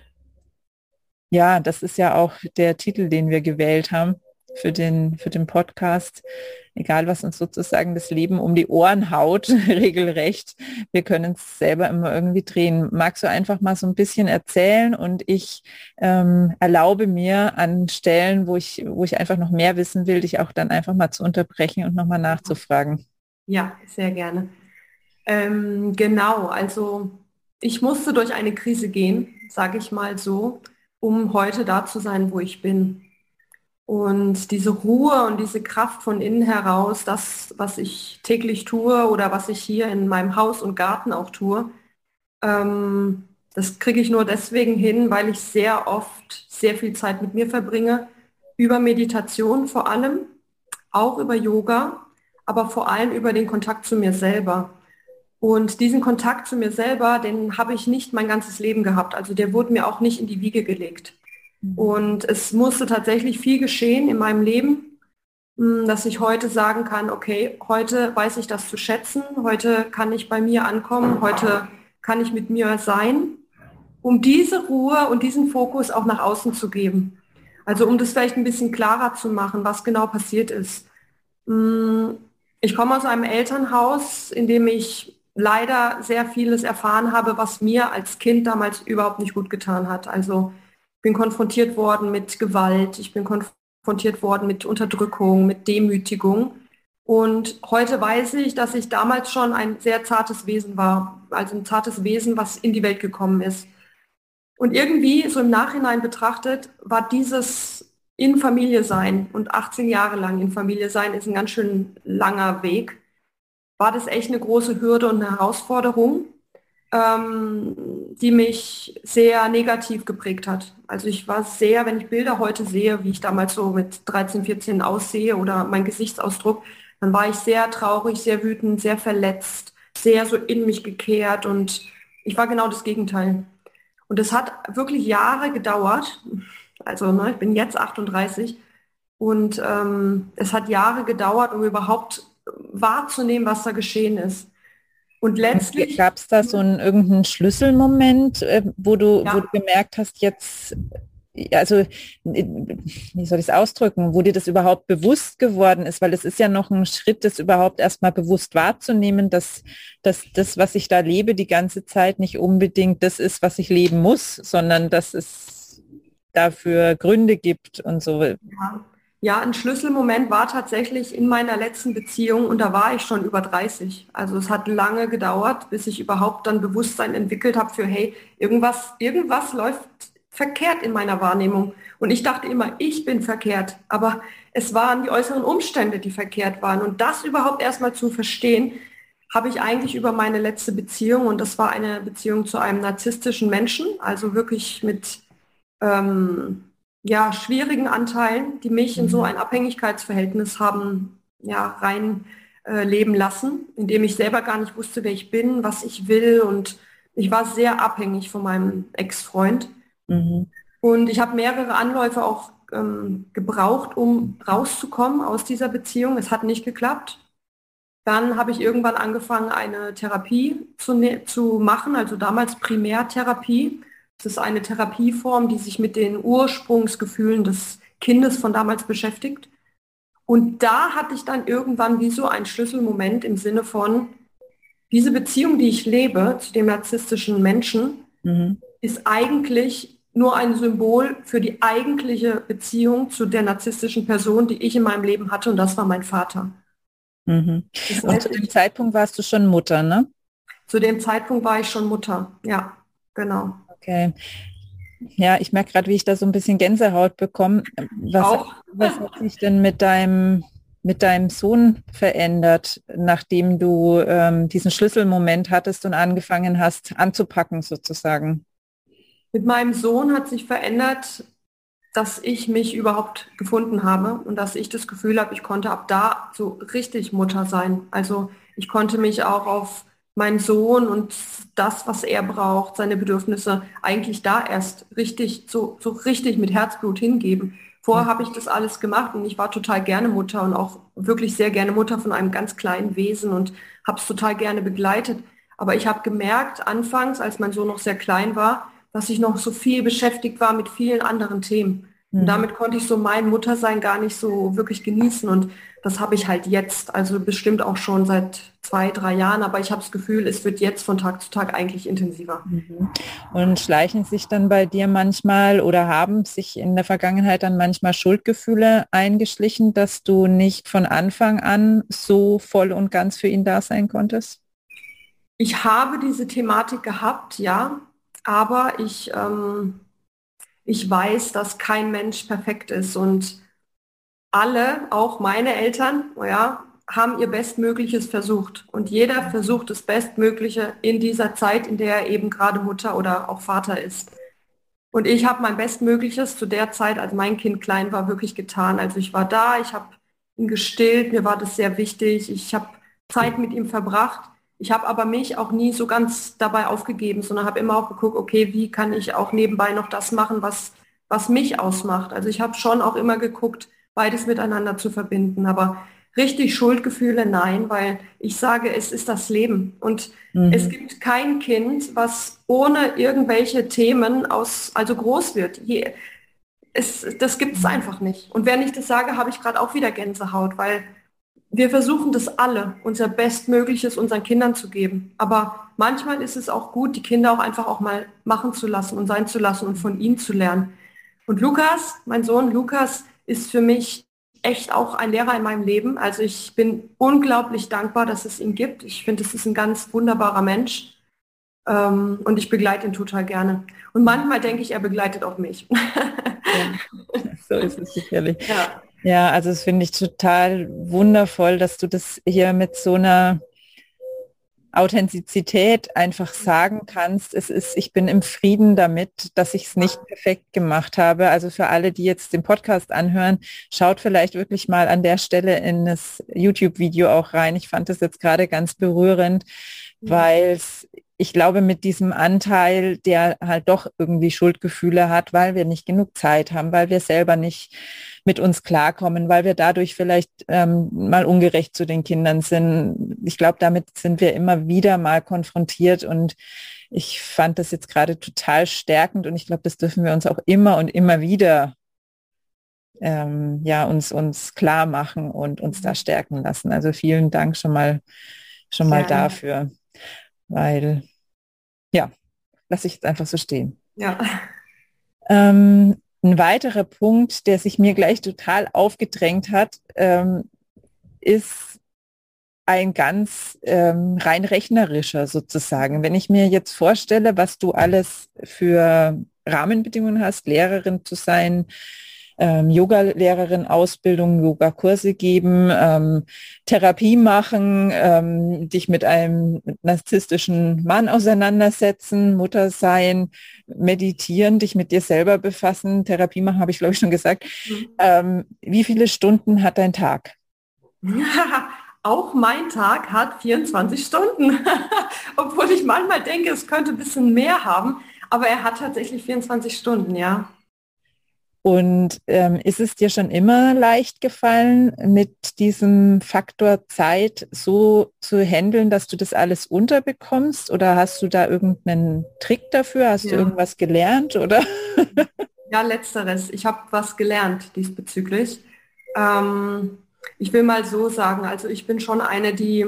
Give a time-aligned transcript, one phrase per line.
[1.30, 4.16] ja, das ist ja auch der Titel, den wir gewählt haben
[4.56, 6.24] für den, für den Podcast.
[6.74, 10.56] Egal, was uns sozusagen das Leben um die Ohren haut, regelrecht.
[10.92, 12.90] Wir können es selber immer irgendwie drehen.
[12.92, 15.64] Magst du einfach mal so ein bisschen erzählen und ich
[15.98, 20.40] ähm, erlaube mir an Stellen, wo ich, wo ich einfach noch mehr wissen will, dich
[20.40, 23.06] auch dann einfach mal zu unterbrechen und nochmal nachzufragen.
[23.48, 24.50] Ja, sehr gerne.
[25.26, 27.12] Ähm, genau, also
[27.60, 30.62] ich musste durch eine Krise gehen, sage ich mal so,
[31.00, 33.11] um heute da zu sein, wo ich bin.
[33.92, 39.34] Und diese Ruhe und diese Kraft von innen heraus, das, was ich täglich tue oder
[39.34, 41.70] was ich hier in meinem Haus und Garten auch tue,
[42.42, 47.34] ähm, das kriege ich nur deswegen hin, weil ich sehr oft sehr viel Zeit mit
[47.34, 48.08] mir verbringe,
[48.56, 50.22] über Meditation vor allem,
[50.92, 52.06] auch über Yoga,
[52.46, 54.70] aber vor allem über den Kontakt zu mir selber.
[55.42, 59.16] Und diesen Kontakt zu mir selber, den habe ich nicht mein ganzes Leben gehabt.
[59.16, 61.14] Also der wurde mir auch nicht in die Wiege gelegt.
[61.62, 61.78] Mhm.
[61.78, 65.00] Und es musste tatsächlich viel geschehen in meinem Leben,
[65.58, 70.12] hm, dass ich heute sagen kann, okay, heute weiß ich das zu schätzen, heute kann
[70.12, 71.68] ich bei mir ankommen, heute
[72.02, 73.38] kann ich mit mir sein,
[74.02, 77.18] um diese Ruhe und diesen Fokus auch nach außen zu geben.
[77.66, 80.88] Also um das vielleicht ein bisschen klarer zu machen, was genau passiert ist.
[81.48, 82.18] Hm,
[82.60, 87.92] ich komme aus einem Elternhaus, in dem ich leider sehr vieles erfahren habe, was mir
[87.92, 90.08] als Kind damals überhaupt nicht gut getan hat.
[90.08, 90.54] Also
[91.02, 96.54] bin konfrontiert worden mit Gewalt, ich bin konfrontiert worden mit Unterdrückung, mit Demütigung.
[97.04, 101.66] Und heute weiß ich, dass ich damals schon ein sehr zartes Wesen war, also ein
[101.66, 103.68] zartes Wesen, was in die Welt gekommen ist.
[104.58, 110.40] Und irgendwie, so im Nachhinein betrachtet, war dieses in Familie sein und 18 Jahre lang
[110.42, 113.02] in Familie sein ist ein ganz schön langer Weg.
[113.80, 116.26] War das echt eine große Hürde und eine Herausforderung,
[116.94, 117.76] ähm,
[118.22, 120.76] die mich sehr negativ geprägt hat.
[120.88, 124.44] Also ich war sehr, wenn ich Bilder heute sehe, wie ich damals so mit 13,
[124.46, 126.64] 14 aussehe oder mein Gesichtsausdruck,
[127.00, 131.82] dann war ich sehr traurig, sehr wütend, sehr verletzt, sehr so in mich gekehrt und
[132.24, 133.46] ich war genau das Gegenteil.
[134.08, 136.22] Und es hat wirklich Jahre gedauert.
[136.86, 138.58] Also ne, ich bin jetzt 38
[139.18, 142.26] und ähm, es hat Jahre gedauert, um überhaupt
[142.74, 144.51] wahrzunehmen, was da geschehen ist.
[145.22, 149.36] Und letztlich gab es da so einen irgendeinen Schlüsselmoment, äh, wo du, ja.
[149.36, 150.76] wo du gemerkt hast, jetzt
[151.54, 151.86] also
[152.24, 156.40] wie soll ich es ausdrücken, wo dir das überhaupt bewusst geworden ist, weil es ist
[156.40, 159.64] ja noch ein Schritt, das überhaupt erstmal bewusst wahrzunehmen, dass,
[160.02, 163.70] dass das, was ich da lebe, die ganze Zeit nicht unbedingt das ist, was ich
[163.70, 165.82] leben muss, sondern dass es
[166.34, 168.22] dafür Gründe gibt und so.
[168.24, 168.38] Ja.
[169.24, 173.42] Ja, ein Schlüsselmoment war tatsächlich in meiner letzten Beziehung und da war ich schon über
[173.42, 174.08] 30.
[174.14, 178.94] Also es hat lange gedauert, bis ich überhaupt dann Bewusstsein entwickelt habe für, hey, irgendwas,
[178.98, 179.82] irgendwas läuft
[180.32, 181.76] verkehrt in meiner Wahrnehmung.
[182.00, 183.78] Und ich dachte immer, ich bin verkehrt.
[183.90, 184.22] Aber
[184.54, 186.82] es waren die äußeren Umstände, die verkehrt waren.
[186.82, 188.74] Und das überhaupt erstmal zu verstehen,
[189.34, 193.50] habe ich eigentlich über meine letzte Beziehung, und das war eine Beziehung zu einem narzisstischen
[193.50, 195.20] Menschen, also wirklich mit
[195.82, 196.71] ähm,
[197.04, 199.24] ja, schwierigen Anteilen, die mich in so mhm.
[199.26, 202.26] ein Abhängigkeitsverhältnis haben ja, rein
[202.64, 206.08] äh, leben lassen, in dem ich selber gar nicht wusste, wer ich bin, was ich
[206.08, 206.42] will.
[206.42, 206.78] Und
[207.16, 209.70] ich war sehr abhängig von meinem Ex-Freund.
[210.08, 210.52] Mhm.
[210.80, 216.18] Und ich habe mehrere Anläufe auch ähm, gebraucht, um rauszukommen aus dieser Beziehung.
[216.18, 217.20] Es hat nicht geklappt.
[218.04, 223.82] Dann habe ich irgendwann angefangen, eine Therapie zu, ne zu machen, also damals Primärtherapie.
[224.22, 229.50] Das ist eine Therapieform, die sich mit den Ursprungsgefühlen des Kindes von damals beschäftigt.
[230.26, 234.10] Und da hatte ich dann irgendwann wie so einen Schlüsselmoment im Sinne von,
[234.92, 238.58] diese Beziehung, die ich lebe zu dem narzisstischen Menschen, mhm.
[238.82, 244.76] ist eigentlich nur ein Symbol für die eigentliche Beziehung zu der narzisstischen Person, die ich
[244.76, 246.52] in meinem Leben hatte, und das war mein Vater.
[247.26, 247.64] Mhm.
[248.04, 250.08] Und zu dem Zeitpunkt warst du schon Mutter, ne?
[250.68, 252.78] Zu dem Zeitpunkt war ich schon Mutter, ja,
[253.14, 253.56] genau.
[253.82, 254.14] Okay.
[255.16, 257.64] Ja, ich merke gerade, wie ich da so ein bisschen Gänsehaut bekomme.
[258.02, 258.56] Was, Auch.
[258.74, 260.44] was hat sich denn mit deinem
[260.84, 268.46] mit deinem Sohn verändert, nachdem du ähm, diesen Schlüsselmoment hattest und angefangen hast anzupacken sozusagen?
[269.32, 271.24] Mit meinem Sohn hat sich verändert,
[271.94, 275.88] dass ich mich überhaupt gefunden habe und dass ich das Gefühl habe, ich konnte ab
[275.88, 277.82] da so richtig Mutter sein.
[277.92, 279.86] Also ich konnte mich auch auf
[280.16, 281.16] meinen Sohn und
[281.56, 287.00] das, was er braucht, seine Bedürfnisse, eigentlich da erst richtig, so, so richtig mit Herzblut
[287.00, 287.58] hingeben.
[287.82, 291.36] Vorher habe ich das alles gemacht und ich war total gerne Mutter und auch wirklich
[291.36, 293.54] sehr gerne Mutter von einem ganz kleinen Wesen und
[293.88, 295.20] habe es total gerne begleitet.
[295.58, 299.38] Aber ich habe gemerkt, anfangs, als mein Sohn noch sehr klein war, dass ich noch
[299.38, 301.88] so viel beschäftigt war mit vielen anderen Themen.
[302.12, 302.26] Und mhm.
[302.26, 305.30] damit konnte ich so mein Muttersein gar nicht so wirklich genießen.
[305.30, 305.52] Und
[305.84, 309.72] das habe ich halt jetzt, also bestimmt auch schon seit zwei, drei Jahren, aber ich
[309.72, 312.44] habe das Gefühl, es wird jetzt von Tag zu Tag eigentlich intensiver.
[312.46, 312.90] Mhm.
[313.34, 317.94] Und schleichen sich dann bei dir manchmal oder haben sich in der Vergangenheit dann manchmal
[317.94, 323.62] Schuldgefühle eingeschlichen, dass du nicht von Anfang an so voll und ganz für ihn da
[323.62, 324.42] sein konntest?
[325.38, 327.82] Ich habe diese Thematik gehabt, ja,
[328.24, 329.80] aber ich, ähm,
[330.72, 333.42] ich weiß, dass kein Mensch perfekt ist und
[334.32, 338.66] alle, auch meine Eltern, ja, haben ihr Bestmögliches versucht.
[338.72, 343.30] Und jeder versucht das Bestmögliche in dieser Zeit, in der er eben gerade Mutter oder
[343.30, 344.12] auch Vater ist.
[344.92, 348.80] Und ich habe mein Bestmögliches zu der Zeit, als mein Kind klein war, wirklich getan.
[348.80, 349.90] Also ich war da, ich habe
[350.38, 352.70] ihn gestillt, mir war das sehr wichtig, ich habe
[353.10, 354.31] Zeit mit ihm verbracht.
[354.62, 358.16] Ich habe aber mich auch nie so ganz dabei aufgegeben, sondern habe immer auch geguckt,
[358.16, 360.74] okay, wie kann ich auch nebenbei noch das machen, was,
[361.10, 362.14] was mich ausmacht.
[362.14, 365.48] Also ich habe schon auch immer geguckt, beides miteinander zu verbinden.
[365.48, 365.78] Aber
[366.16, 369.78] richtig Schuldgefühle, nein, weil ich sage, es ist das Leben.
[369.80, 370.54] Und mhm.
[370.54, 375.58] es gibt kein Kind, was ohne irgendwelche Themen aus, also groß wird.
[375.66, 375.92] Je,
[376.74, 378.30] es, das gibt es einfach nicht.
[378.30, 380.84] Und wenn ich das sage, habe ich gerade auch wieder Gänsehaut, weil
[381.52, 385.14] wir versuchen das alle, unser Bestmögliches unseren Kindern zu geben.
[385.18, 388.98] Aber manchmal ist es auch gut, die Kinder auch einfach auch mal machen zu lassen
[388.98, 390.74] und sein zu lassen und von ihnen zu lernen.
[391.28, 394.06] Und Lukas, mein Sohn Lukas, ist für mich
[394.44, 395.98] echt auch ein Lehrer in meinem Leben.
[395.98, 398.84] Also ich bin unglaublich dankbar, dass es ihn gibt.
[398.84, 400.96] Ich finde, es ist ein ganz wunderbarer Mensch.
[401.68, 403.66] Ähm, und ich begleite ihn total gerne.
[403.94, 405.68] Und manchmal denke ich, er begleitet auch mich.
[406.54, 407.06] Ja,
[407.48, 408.36] so ist es sicherlich.
[408.46, 408.82] Ja.
[409.04, 413.42] Ja, also das finde ich total wundervoll, dass du das hier mit so einer
[414.74, 420.00] Authentizität einfach sagen kannst, es ist, ich bin im Frieden damit, dass ich es nicht
[420.08, 421.30] perfekt gemacht habe.
[421.30, 423.40] Also für alle, die jetzt den Podcast anhören,
[423.74, 427.56] schaut vielleicht wirklich mal an der Stelle in das YouTube-Video auch rein.
[427.56, 429.44] Ich fand das jetzt gerade ganz berührend,
[430.00, 430.88] weil es
[431.22, 436.18] ich glaube, mit diesem Anteil, der halt doch irgendwie Schuldgefühle hat, weil wir nicht genug
[436.18, 437.76] Zeit haben, weil wir selber nicht
[438.26, 443.18] mit uns klarkommen, weil wir dadurch vielleicht ähm, mal ungerecht zu den Kindern sind.
[443.24, 446.34] Ich glaube, damit sind wir immer wieder mal konfrontiert und
[446.90, 450.40] ich fand das jetzt gerade total stärkend und ich glaube, das dürfen wir uns auch
[450.48, 451.76] immer und immer wieder
[453.00, 456.72] ähm, ja uns uns klar machen und uns da stärken lassen.
[456.72, 458.02] Also vielen Dank schon mal
[458.72, 459.70] schon mal dafür,
[460.48, 461.04] weil
[461.92, 462.12] ja,
[462.70, 463.80] lasse ich jetzt einfach so stehen.
[463.96, 464.18] Ja.
[465.30, 470.50] Ähm, ein weiterer Punkt, der sich mir gleich total aufgedrängt hat, ähm,
[471.20, 471.80] ist
[472.66, 476.04] ein ganz ähm, rein rechnerischer sozusagen.
[476.04, 481.66] Wenn ich mir jetzt vorstelle, was du alles für Rahmenbedingungen hast, Lehrerin zu sein,
[482.38, 486.24] ähm, Yoga-Lehrerin Ausbildung, Yoga-Kurse geben, ähm,
[486.66, 493.30] Therapie machen, ähm, dich mit einem narzisstischen Mann auseinandersetzen, Mutter sein,
[493.68, 497.46] meditieren, dich mit dir selber befassen, Therapie machen, habe ich glaube ich schon gesagt.
[497.70, 497.88] Mhm.
[498.00, 500.36] Ähm, wie viele Stunden hat dein Tag?
[502.04, 504.60] Auch mein Tag hat 24 Stunden,
[505.36, 507.98] obwohl ich manchmal denke, es könnte ein bisschen mehr haben,
[508.32, 510.50] aber er hat tatsächlich 24 Stunden, ja.
[511.64, 518.44] Und ähm, ist es dir schon immer leicht gefallen, mit diesem Faktor Zeit so zu
[518.44, 520.72] handeln, dass du das alles unterbekommst?
[520.72, 523.10] Oder hast du da irgendeinen Trick dafür?
[523.12, 523.32] Hast ja.
[523.32, 524.36] du irgendwas gelernt?
[524.36, 524.64] Oder?
[525.72, 526.50] Ja, letzteres.
[526.50, 528.60] Ich habe was gelernt diesbezüglich.
[529.16, 530.00] Ähm,
[530.38, 532.88] ich will mal so sagen, also ich bin schon eine, die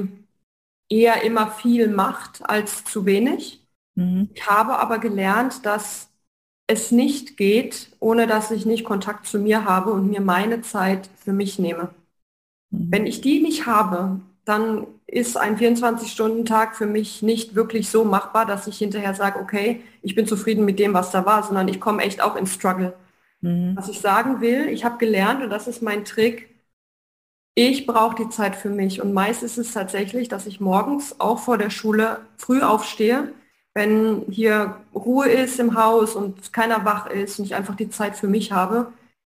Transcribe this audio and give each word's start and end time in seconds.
eher 0.90 1.24
immer 1.24 1.52
viel 1.52 1.88
macht 1.88 2.42
als 2.44 2.84
zu 2.84 3.06
wenig. 3.06 3.66
Mhm. 3.96 4.30
Ich 4.34 4.48
habe 4.48 4.80
aber 4.80 5.00
gelernt, 5.00 5.66
dass 5.66 6.10
es 6.74 6.92
nicht 6.92 7.38
geht, 7.38 7.90
ohne 8.00 8.28
dass 8.28 8.52
ich 8.52 8.66
nicht 8.66 8.84
Kontakt 8.84 9.26
zu 9.26 9.40
mir 9.40 9.66
habe 9.66 9.92
und 9.92 10.10
mir 10.10 10.22
meine 10.22 10.62
Zeit 10.62 11.10
für 11.24 11.34
mich 11.34 11.60
nehme. 11.60 11.90
Mhm. 12.70 12.88
Wenn 12.92 13.08
ich 13.08 13.22
die 13.22 13.42
nicht 13.42 13.66
habe, 13.66 14.20
dann 14.46 14.86
ist 15.08 15.38
ein 15.38 15.58
24-Stunden-Tag 15.58 16.76
für 16.76 16.86
mich 16.86 17.22
nicht 17.22 17.56
wirklich 17.56 17.90
so 17.90 18.04
machbar, 18.04 18.46
dass 18.46 18.68
ich 18.68 18.78
hinterher 18.78 19.14
sage, 19.14 19.40
okay, 19.40 19.82
ich 20.02 20.16
bin 20.16 20.28
zufrieden 20.28 20.66
mit 20.66 20.80
dem, 20.80 20.94
was 20.94 21.12
da 21.12 21.26
war, 21.26 21.44
sondern 21.44 21.68
ich 21.68 21.80
komme 21.80 22.04
echt 22.04 22.22
auch 22.22 22.36
ins 22.36 22.54
Struggle. 22.54 22.94
Mhm. 23.42 23.76
Was 23.76 23.90
ich 23.90 24.00
sagen 24.00 24.42
will, 24.42 24.68
ich 24.68 24.84
habe 24.84 24.98
gelernt, 24.98 25.44
und 25.44 25.50
das 25.50 25.68
ist 25.68 25.82
mein 25.82 26.04
Trick, 26.04 26.50
ich 27.56 27.86
brauche 27.86 28.16
die 28.16 28.30
Zeit 28.30 28.56
für 28.56 28.70
mich. 28.70 29.02
Und 29.02 29.14
meist 29.14 29.44
ist 29.44 29.58
es 29.58 29.74
tatsächlich, 29.74 30.28
dass 30.28 30.48
ich 30.48 30.60
morgens 30.60 31.20
auch 31.20 31.40
vor 31.40 31.58
der 31.58 31.70
Schule 31.70 32.22
früh 32.38 32.62
aufstehe, 32.62 33.32
wenn 33.74 34.24
hier 34.30 34.78
Ruhe 34.94 35.28
ist 35.28 35.60
im 35.60 35.76
Haus 35.76 36.16
und 36.16 36.54
keiner 36.54 36.86
wach 36.86 37.08
ist 37.08 37.40
und 37.40 37.46
ich 37.46 37.56
einfach 37.56 37.76
die 37.76 37.90
Zeit 37.90 38.16
für 38.16 38.28
mich 38.28 38.52
habe. 38.52 38.92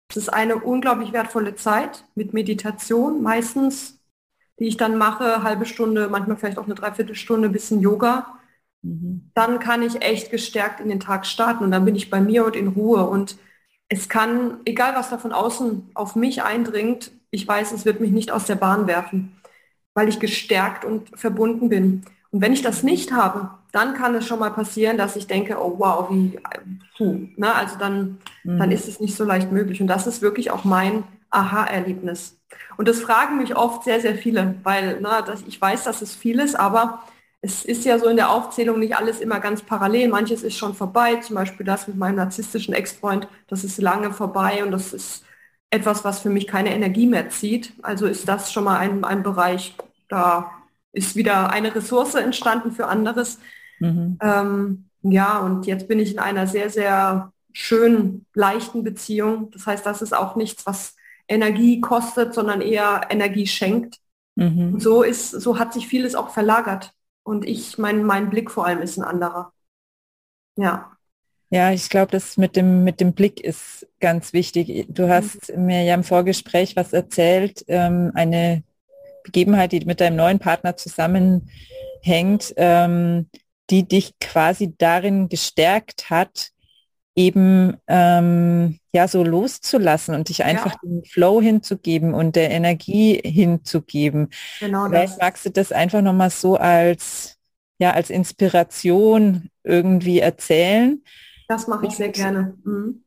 Es 0.09 0.16
ist 0.16 0.29
eine 0.29 0.57
unglaublich 0.57 1.12
wertvolle 1.12 1.55
Zeit 1.55 2.05
mit 2.14 2.33
Meditation 2.33 3.22
meistens, 3.22 4.00
die 4.59 4.66
ich 4.66 4.76
dann 4.76 4.98
mache, 4.98 5.42
halbe 5.42 5.66
Stunde, 5.66 6.09
manchmal 6.09 6.37
vielleicht 6.37 6.59
auch 6.59 6.64
eine 6.64 6.74
Dreiviertelstunde, 6.74 7.48
bisschen 7.48 7.81
Yoga. 7.81 8.38
Mhm. 8.83 9.31
Dann 9.35 9.59
kann 9.59 9.83
ich 9.83 10.03
echt 10.03 10.31
gestärkt 10.31 10.81
in 10.81 10.88
den 10.88 11.00
Tag 11.00 11.26
starten 11.26 11.64
und 11.64 11.70
dann 11.70 11.85
bin 11.85 11.96
ich 11.96 12.11
bei 12.11 12.20
mir 12.20 12.44
und 12.44 12.57
in 12.57 12.68
Ruhe. 12.68 13.05
Und 13.05 13.37
es 13.88 14.09
kann, 14.09 14.61
egal 14.64 14.94
was 14.94 15.11
da 15.11 15.18
von 15.18 15.33
außen 15.33 15.90
auf 15.94 16.16
mich 16.16 16.42
eindringt, 16.42 17.12
ich 17.31 17.46
weiß, 17.46 17.72
es 17.72 17.85
wird 17.85 18.00
mich 18.00 18.11
nicht 18.11 18.31
aus 18.33 18.46
der 18.46 18.57
Bahn 18.57 18.87
werfen, 18.87 19.37
weil 19.94 20.09
ich 20.09 20.18
gestärkt 20.18 20.85
und 20.85 21.16
verbunden 21.18 21.68
bin. 21.68 22.05
Und 22.31 22.40
wenn 22.40 22.53
ich 22.53 22.62
das 22.62 22.83
nicht 22.83 23.12
habe, 23.12 23.51
dann 23.73 23.95
kann 23.95 24.14
es 24.14 24.27
schon 24.27 24.38
mal 24.38 24.51
passieren, 24.51 24.99
dass 24.99 25.16
ich 25.16 25.27
denke, 25.27 25.57
oh 25.61 25.75
wow, 25.79 26.09
wie, 26.11 26.38
puh, 26.97 27.29
ne? 27.37 27.55
also 27.55 27.77
dann, 27.79 28.19
mhm. 28.45 28.59
dann 28.59 28.71
ist 28.71 28.88
es 28.88 29.01
nicht 29.01 29.16
so 29.16 29.25
leicht 29.25 29.53
möglich. 29.53 29.81
Und 29.81 29.87
das 29.88 30.07
ist 30.07 30.23
wirklich 30.23 30.51
auch 30.51 30.64
mein 30.64 31.05
Aha-Erlebnis. 31.31 32.38
Und 32.77 32.88
das 32.88 33.01
fragen 33.01 33.38
mich 33.38 33.57
oft 33.57 33.85
sehr, 33.85 34.01
sehr 34.01 34.14
viele, 34.14 34.57
weil 34.62 35.01
ne, 35.01 35.23
das, 35.25 35.43
ich 35.47 35.61
weiß, 35.61 35.85
dass 35.85 36.03
es 36.03 36.14
vieles, 36.14 36.55
aber 36.55 37.03
es 37.43 37.64
ist 37.64 37.85
ja 37.85 37.99
so 37.99 38.07
in 38.07 38.16
der 38.16 38.31
Aufzählung 38.31 38.79
nicht 38.79 38.97
alles 38.97 39.21
immer 39.21 39.40
ganz 39.40 39.62
parallel. 39.62 40.09
Manches 40.09 40.43
ist 40.43 40.57
schon 40.57 40.75
vorbei, 40.75 41.16
zum 41.16 41.37
Beispiel 41.37 41.64
das 41.64 41.88
mit 41.88 41.97
meinem 41.97 42.16
narzisstischen 42.16 42.75
Ex-Freund, 42.75 43.29
das 43.49 43.64
ist 43.64 43.81
lange 43.81 44.12
vorbei 44.12 44.62
und 44.64 44.73
das 44.73 44.93
ist 44.93 45.25
etwas, 45.71 46.05
was 46.05 46.21
für 46.21 46.31
mich 46.31 46.47
keine 46.47 46.75
Energie 46.75 47.07
mehr 47.07 47.31
zieht. 47.31 47.73
Also 47.83 48.07
ist 48.07 48.29
das 48.29 48.53
schon 48.53 48.64
mal 48.64 48.79
ein, 48.79 49.05
ein 49.05 49.23
Bereich, 49.23 49.75
da 50.09 50.51
ist 50.92 51.16
wieder 51.16 51.50
eine 51.50 51.74
Ressource 51.74 52.14
entstanden 52.14 52.72
für 52.72 52.87
anderes. 52.87 53.38
Mhm. 53.79 54.18
Ähm, 54.20 54.85
ja, 55.03 55.38
und 55.38 55.66
jetzt 55.66 55.88
bin 55.88 55.98
ich 55.98 56.12
in 56.12 56.18
einer 56.18 56.46
sehr, 56.46 56.70
sehr 56.70 57.33
schönen, 57.53 58.26
leichten 58.35 58.85
Beziehung. 58.85 59.50
Das 59.50 59.66
heißt, 59.66 59.87
das 59.87 60.03
ist 60.03 60.14
auch 60.14 60.37
nichts, 60.37 60.66
was 60.66 60.96
Energie 61.29 61.81
kostet, 61.81 62.35
sondern 62.35 62.61
eher 62.61 63.03
Energie 63.11 63.46
schenkt. 63.46 63.98
Mhm. 64.37 64.79
So 64.81 65.03
ist, 65.03 65.31
so 65.31 65.59
hat 65.59 65.72
sich 65.72 65.87
vieles 65.87 66.14
auch 66.14 66.31
verlagert. 66.31 66.92
Und 67.22 67.44
ich, 67.44 67.79
mein, 67.79 68.05
mein 68.05 68.31
Blick 68.31 68.50
vor 68.50 68.66
allem 68.66 68.81
ist 68.81 68.98
ein 68.98 69.05
anderer. 69.05 69.53
Ja. 70.57 70.96
Ja, 71.53 71.72
ich 71.72 71.88
glaube, 71.88 72.12
das 72.12 72.37
mit 72.37 72.55
dem, 72.55 72.85
mit 72.85 73.00
dem 73.00 73.12
Blick 73.12 73.40
ist 73.40 73.87
ganz 73.98 74.33
wichtig. 74.33 74.87
Du 74.88 75.09
hast 75.09 75.55
mhm. 75.55 75.66
mir 75.66 75.83
ja 75.83 75.94
im 75.94 76.05
Vorgespräch 76.05 76.76
was 76.76 76.92
erzählt, 76.92 77.64
ähm, 77.68 78.12
eine 78.14 78.62
Begebenheit, 79.25 79.73
die 79.73 79.85
mit 79.85 80.01
deinem 80.01 80.17
neuen 80.17 80.39
Partner 80.39 80.77
zusammenhängt, 80.77 82.55
ähm, 82.57 83.29
die 83.71 83.87
dich 83.87 84.19
quasi 84.21 84.75
darin 84.77 85.29
gestärkt 85.29 86.11
hat, 86.11 86.51
eben 87.17 87.77
ähm, 87.87 88.79
ja 88.93 89.09
so 89.09 89.23
loszulassen 89.23 90.15
und 90.15 90.29
dich 90.29 90.45
einfach 90.45 90.73
ja. 90.73 90.79
den 90.83 91.05
Flow 91.05 91.41
hinzugeben 91.41 92.15
und 92.15 92.37
der 92.37 92.51
Energie 92.51 93.21
hinzugeben. 93.25 94.31
Genau 94.59 94.87
Vielleicht 94.87 95.15
das. 95.15 95.19
magst 95.21 95.47
du 95.47 95.51
das 95.51 95.73
einfach 95.73 96.03
nochmal 96.03 96.31
so 96.31 96.57
als 96.57 97.37
ja 97.79 97.93
als 97.93 98.11
Inspiration 98.11 99.51
irgendwie 99.65 100.21
erzählen. 100.21 101.03
Das 101.49 101.67
mache 101.67 101.87
ich 101.87 101.95
sehr 101.95 102.11
gerne. 102.11 102.55
Mhm. 102.65 103.03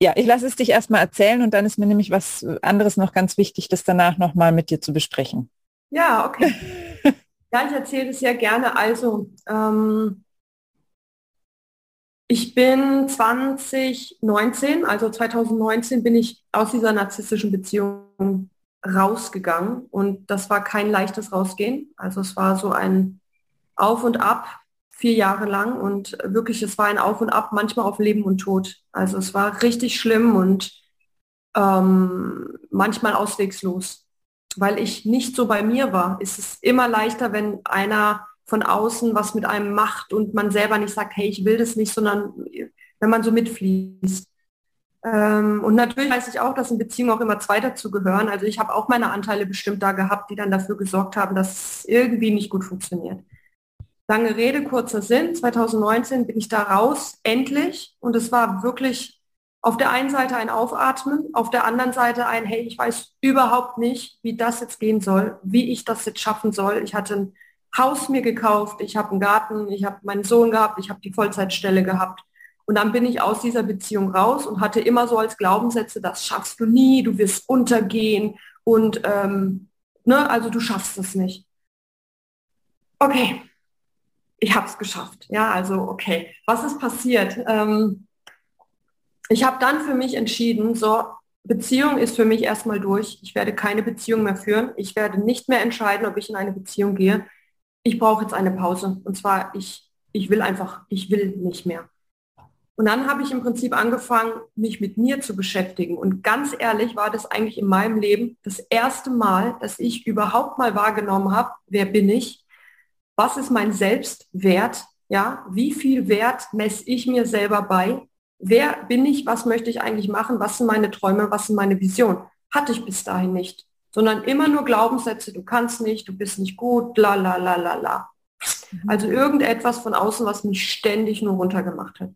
Ja, 0.00 0.12
ich 0.14 0.26
lasse 0.26 0.46
es 0.46 0.54
dich 0.54 0.70
erstmal 0.70 1.00
erzählen 1.00 1.42
und 1.42 1.52
dann 1.52 1.66
ist 1.66 1.78
mir 1.78 1.86
nämlich 1.86 2.10
was 2.10 2.46
anderes 2.62 2.96
noch 2.96 3.12
ganz 3.12 3.36
wichtig, 3.36 3.68
das 3.68 3.82
danach 3.82 4.16
nochmal 4.16 4.52
mit 4.52 4.70
dir 4.70 4.80
zu 4.80 4.92
besprechen. 4.92 5.50
Ja, 5.90 6.26
okay. 6.26 6.52
ja, 7.52 7.66
ich 7.66 7.72
erzähle 7.72 8.10
es 8.10 8.20
sehr 8.20 8.34
gerne. 8.34 8.76
Also, 8.76 9.30
ähm, 9.46 10.24
ich 12.30 12.54
bin 12.54 13.08
2019, 13.08 14.84
also 14.84 15.08
2019 15.10 16.02
bin 16.02 16.14
ich 16.14 16.44
aus 16.52 16.72
dieser 16.72 16.92
narzisstischen 16.92 17.50
Beziehung 17.50 18.50
rausgegangen 18.86 19.86
und 19.90 20.30
das 20.30 20.50
war 20.50 20.62
kein 20.62 20.90
leichtes 20.90 21.32
Rausgehen. 21.32 21.92
Also 21.96 22.20
es 22.20 22.36
war 22.36 22.56
so 22.58 22.70
ein 22.70 23.20
Auf 23.76 24.04
und 24.04 24.20
Ab, 24.20 24.46
vier 24.90 25.14
Jahre 25.14 25.46
lang 25.46 25.80
und 25.80 26.18
wirklich, 26.24 26.62
es 26.62 26.76
war 26.78 26.86
ein 26.86 26.98
Auf 26.98 27.20
und 27.22 27.30
Ab, 27.30 27.50
manchmal 27.52 27.86
auf 27.86 27.98
Leben 27.98 28.24
und 28.24 28.38
Tod. 28.38 28.76
Also 28.92 29.18
es 29.18 29.32
war 29.34 29.62
richtig 29.62 30.00
schlimm 30.00 30.36
und 30.36 30.72
ähm, 31.56 32.58
manchmal 32.70 33.14
auswegslos. 33.14 34.07
Weil 34.56 34.78
ich 34.78 35.04
nicht 35.04 35.36
so 35.36 35.46
bei 35.46 35.62
mir 35.62 35.92
war, 35.92 36.20
ist 36.20 36.38
es 36.38 36.58
immer 36.62 36.88
leichter, 36.88 37.32
wenn 37.32 37.60
einer 37.64 38.26
von 38.44 38.62
außen 38.62 39.14
was 39.14 39.34
mit 39.34 39.44
einem 39.44 39.72
macht 39.72 40.12
und 40.12 40.32
man 40.34 40.50
selber 40.50 40.78
nicht 40.78 40.94
sagt, 40.94 41.16
hey, 41.16 41.28
ich 41.28 41.44
will 41.44 41.58
das 41.58 41.76
nicht, 41.76 41.92
sondern 41.92 42.32
wenn 42.98 43.10
man 43.10 43.22
so 43.22 43.30
mitfließt. 43.30 44.26
Ähm, 45.04 45.62
und 45.62 45.74
natürlich 45.74 46.10
weiß 46.10 46.28
ich 46.28 46.40
auch, 46.40 46.54
dass 46.54 46.70
in 46.70 46.78
Beziehungen 46.78 47.12
auch 47.12 47.20
immer 47.20 47.38
zwei 47.38 47.60
dazugehören. 47.60 48.28
Also 48.28 48.46
ich 48.46 48.58
habe 48.58 48.74
auch 48.74 48.88
meine 48.88 49.10
Anteile 49.10 49.46
bestimmt 49.46 49.82
da 49.82 49.92
gehabt, 49.92 50.30
die 50.30 50.36
dann 50.36 50.50
dafür 50.50 50.76
gesorgt 50.76 51.16
haben, 51.16 51.36
dass 51.36 51.80
es 51.80 51.84
irgendwie 51.84 52.30
nicht 52.30 52.50
gut 52.50 52.64
funktioniert. 52.64 53.22
Lange 54.08 54.36
Rede, 54.36 54.64
kurzer 54.64 55.02
Sinn. 55.02 55.34
2019 55.34 56.26
bin 56.26 56.38
ich 56.38 56.48
da 56.48 56.62
raus, 56.62 57.18
endlich. 57.22 57.94
Und 58.00 58.16
es 58.16 58.32
war 58.32 58.62
wirklich 58.62 59.17
auf 59.60 59.76
der 59.76 59.90
einen 59.90 60.10
Seite 60.10 60.36
ein 60.36 60.50
Aufatmen, 60.50 61.30
auf 61.32 61.50
der 61.50 61.64
anderen 61.64 61.92
Seite 61.92 62.26
ein, 62.26 62.44
hey, 62.44 62.60
ich 62.60 62.78
weiß 62.78 63.14
überhaupt 63.20 63.78
nicht, 63.78 64.18
wie 64.22 64.36
das 64.36 64.60
jetzt 64.60 64.78
gehen 64.78 65.00
soll, 65.00 65.38
wie 65.42 65.72
ich 65.72 65.84
das 65.84 66.04
jetzt 66.04 66.20
schaffen 66.20 66.52
soll. 66.52 66.82
Ich 66.84 66.94
hatte 66.94 67.14
ein 67.16 67.34
Haus 67.76 68.08
mir 68.08 68.22
gekauft, 68.22 68.80
ich 68.80 68.96
habe 68.96 69.10
einen 69.10 69.20
Garten, 69.20 69.68
ich 69.68 69.84
habe 69.84 69.98
meinen 70.02 70.24
Sohn 70.24 70.50
gehabt, 70.50 70.78
ich 70.78 70.90
habe 70.90 71.00
die 71.00 71.12
Vollzeitstelle 71.12 71.82
gehabt. 71.82 72.22
Und 72.64 72.76
dann 72.76 72.92
bin 72.92 73.04
ich 73.04 73.20
aus 73.20 73.40
dieser 73.40 73.62
Beziehung 73.62 74.10
raus 74.14 74.46
und 74.46 74.60
hatte 74.60 74.80
immer 74.80 75.08
so 75.08 75.18
als 75.18 75.36
Glaubenssätze, 75.36 76.00
das 76.00 76.24
schaffst 76.24 76.60
du 76.60 76.66
nie, 76.66 77.02
du 77.02 77.18
wirst 77.18 77.48
untergehen 77.48 78.38
und 78.64 79.00
ähm, 79.04 79.68
ne, 80.04 80.28
also 80.28 80.50
du 80.50 80.60
schaffst 80.60 80.98
es 80.98 81.14
nicht. 81.14 81.46
Okay, 82.98 83.42
ich 84.38 84.54
habe 84.54 84.66
es 84.66 84.78
geschafft. 84.78 85.26
Ja, 85.28 85.50
also 85.50 85.82
okay. 85.82 86.34
Was 86.46 86.64
ist 86.64 86.78
passiert? 86.78 87.38
Ähm, 87.46 88.07
ich 89.28 89.44
habe 89.44 89.58
dann 89.60 89.80
für 89.82 89.94
mich 89.94 90.14
entschieden, 90.14 90.74
so 90.74 91.04
Beziehung 91.44 91.98
ist 91.98 92.16
für 92.16 92.24
mich 92.24 92.42
erstmal 92.42 92.80
durch. 92.80 93.18
Ich 93.22 93.34
werde 93.34 93.54
keine 93.54 93.82
Beziehung 93.82 94.22
mehr 94.22 94.36
führen. 94.36 94.72
Ich 94.76 94.94
werde 94.96 95.18
nicht 95.18 95.48
mehr 95.48 95.62
entscheiden, 95.62 96.06
ob 96.06 96.16
ich 96.16 96.28
in 96.28 96.36
eine 96.36 96.52
Beziehung 96.52 96.94
gehe. 96.94 97.26
Ich 97.82 97.98
brauche 97.98 98.22
jetzt 98.22 98.34
eine 98.34 98.50
Pause. 98.50 99.00
Und 99.04 99.16
zwar, 99.16 99.54
ich, 99.54 99.90
ich 100.12 100.30
will 100.30 100.42
einfach, 100.42 100.82
ich 100.88 101.10
will 101.10 101.36
nicht 101.36 101.66
mehr. 101.66 101.88
Und 102.76 102.84
dann 102.84 103.08
habe 103.08 103.22
ich 103.22 103.32
im 103.32 103.42
Prinzip 103.42 103.76
angefangen, 103.76 104.32
mich 104.54 104.80
mit 104.80 104.98
mir 104.98 105.20
zu 105.20 105.34
beschäftigen. 105.34 105.98
Und 105.98 106.22
ganz 106.22 106.54
ehrlich 106.56 106.94
war 106.94 107.10
das 107.10 107.26
eigentlich 107.26 107.58
in 107.58 107.66
meinem 107.66 107.98
Leben 107.98 108.36
das 108.44 108.60
erste 108.60 109.10
Mal, 109.10 109.56
dass 109.60 109.80
ich 109.80 110.06
überhaupt 110.06 110.58
mal 110.58 110.76
wahrgenommen 110.76 111.34
habe, 111.34 111.50
wer 111.66 111.86
bin 111.86 112.08
ich? 112.08 112.44
Was 113.16 113.36
ist 113.36 113.50
mein 113.50 113.72
Selbstwert? 113.72 114.84
Ja, 115.08 115.44
wie 115.50 115.72
viel 115.72 116.06
Wert 116.06 116.44
messe 116.52 116.84
ich 116.86 117.06
mir 117.06 117.26
selber 117.26 117.62
bei? 117.62 118.06
Wer 118.38 118.84
bin 118.88 119.04
ich? 119.04 119.26
Was 119.26 119.46
möchte 119.46 119.70
ich 119.70 119.80
eigentlich 119.80 120.08
machen? 120.08 120.38
Was 120.40 120.58
sind 120.58 120.66
meine 120.66 120.90
Träume? 120.90 121.30
Was 121.30 121.48
sind 121.48 121.56
meine 121.56 121.80
Visionen? 121.80 122.22
Hatte 122.50 122.72
ich 122.72 122.84
bis 122.84 123.04
dahin 123.04 123.32
nicht, 123.32 123.66
sondern 123.90 124.24
immer 124.24 124.48
nur 124.48 124.64
Glaubenssätze, 124.64 125.32
du 125.32 125.42
kannst 125.42 125.80
nicht, 125.80 126.08
du 126.08 126.16
bist 126.16 126.38
nicht 126.38 126.56
gut, 126.56 126.96
la 126.96 127.14
la 127.14 127.36
la 127.36 127.56
la 127.56 127.74
la. 127.74 128.10
Also 128.86 129.06
irgendetwas 129.08 129.78
von 129.80 129.94
außen, 129.94 130.24
was 130.24 130.44
mich 130.44 130.70
ständig 130.70 131.20
nur 131.22 131.34
runtergemacht 131.34 132.00
hat. 132.00 132.10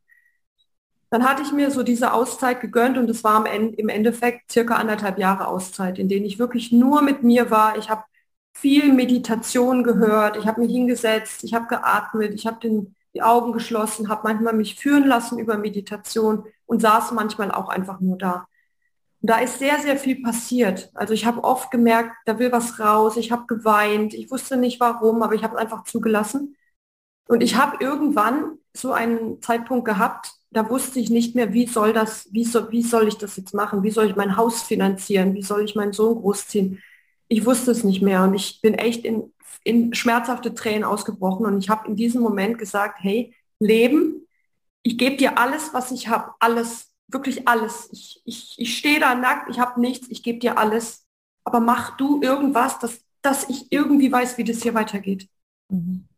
Dann 1.11 1.25
hatte 1.29 1.43
ich 1.43 1.53
mir 1.53 1.71
so 1.71 1.83
diese 1.83 2.15
Auszeit 2.15 2.61
gegönnt 2.61 2.97
und 2.97 3.11
es 3.11 3.23
war 3.25 3.45
im 3.47 3.89
Endeffekt 3.89 4.51
circa 4.51 4.77
anderthalb 4.77 5.19
Jahre 5.19 5.49
Auszeit, 5.49 5.99
in 5.99 6.09
denen 6.09 6.25
ich 6.25 6.39
wirklich 6.39 6.73
nur 6.73 7.03
mit 7.03 7.23
mir 7.23 7.51
war. 7.51 7.77
Ich 7.77 7.91
habe 7.91 8.05
viel 8.55 8.93
Meditation 8.93 9.83
gehört, 9.83 10.37
ich 10.37 10.47
habe 10.47 10.61
mich 10.61 10.73
hingesetzt, 10.73 11.45
ich 11.45 11.53
habe 11.53 11.67
geatmet, 11.67 12.33
ich 12.33 12.47
habe 12.47 12.87
die 13.15 13.23
Augen 13.23 13.53
geschlossen, 13.53 14.09
habe 14.09 14.23
manchmal 14.25 14.55
mich 14.55 14.77
führen 14.77 15.07
lassen 15.07 15.39
über 15.39 15.59
Meditation 15.59 16.45
und 16.67 16.81
saß 16.81 17.13
manchmal 17.13 17.51
auch 17.51 17.69
einfach 17.69 18.01
nur 18.01 18.17
da. 18.17 18.47
Und 19.21 19.31
da 19.31 19.39
ist 19.39 19.59
sehr, 19.59 19.79
sehr 19.79 19.97
viel 19.97 20.23
passiert. 20.23 20.91
Also 20.95 21.15
ich 21.15 21.27
habe 21.27 21.45
oft 21.45 21.71
gemerkt, 21.71 22.13
da 22.25 22.39
will 22.39 22.51
was 22.51 22.81
raus, 22.81 23.17
ich 23.17 23.31
habe 23.31 23.47
geweint, 23.47 24.15
ich 24.15 24.31
wusste 24.31 24.57
nicht 24.57 24.81
warum, 24.81 25.23
aber 25.23 25.35
ich 25.35 25.45
habe 25.45 25.59
einfach 25.59 25.85
zugelassen. 25.85 26.57
Und 27.29 27.43
ich 27.43 27.57
habe 27.57 27.83
irgendwann 27.83 28.59
so 28.75 28.93
einen 28.93 29.41
Zeitpunkt 29.41 29.85
gehabt, 29.85 30.33
da 30.51 30.69
wusste 30.69 31.01
ich 31.01 31.09
nicht 31.09 31.35
mehr, 31.35 31.53
wie 31.53 31.67
soll 31.67 31.93
das, 31.93 32.29
wie 32.33 32.45
soll, 32.45 32.71
wie 32.71 32.83
soll 32.83 33.09
ich 33.09 33.17
das 33.17 33.37
jetzt 33.37 33.55
machen? 33.55 33.83
Wie 33.83 33.91
soll 33.91 34.07
ich 34.07 34.17
mein 34.17 34.37
Haus 34.37 34.63
finanzieren? 34.63 35.35
Wie 35.35 35.43
soll 35.43 35.65
ich 35.65 35.75
meinen 35.75 35.93
Sohn 35.93 36.21
großziehen? 36.21 36.83
Ich 37.29 37.47
wusste 37.47 37.71
es 37.71 37.85
nicht 37.85 38.03
mehr 38.03 38.25
und 38.25 38.35
ich 38.35 38.61
bin 38.61 38.75
echt 38.75 39.05
in, 39.05 39.33
in 39.65 39.95
schmerzhafte 39.95 40.55
Tränen 40.55 40.85
ausgebrochen 40.85 41.47
und 41.47 41.59
ich 41.59 41.71
habe 41.71 41.89
in 41.89 41.97
diesem 41.97 42.23
Moment 42.23 42.59
gesagt, 42.59 42.99
hey, 43.01 43.35
Leben, 43.59 44.27
ich 44.83 44.99
gebe 44.99 45.17
dir 45.17 45.39
alles, 45.39 45.73
was 45.73 45.93
ich 45.93 46.09
habe, 46.09 46.33
alles, 46.41 46.93
wirklich 47.09 47.47
alles. 47.47 47.89
Ich, 47.93 48.23
ich, 48.25 48.55
ich 48.59 48.77
stehe 48.77 49.01
da 49.01 49.15
nackt, 49.15 49.51
ich 49.51 49.61
habe 49.61 49.81
nichts, 49.81 50.09
ich 50.11 50.23
gebe 50.23 50.39
dir 50.39 50.59
alles. 50.59 51.07
Aber 51.45 51.61
mach 51.61 51.97
du 51.97 52.21
irgendwas, 52.23 52.79
dass, 52.79 53.01
dass 53.21 53.49
ich 53.49 53.71
irgendwie 53.71 54.11
weiß, 54.11 54.39
wie 54.39 54.45
das 54.45 54.63
hier 54.63 54.75
weitergeht. 54.75 55.29
Mhm. 55.69 56.09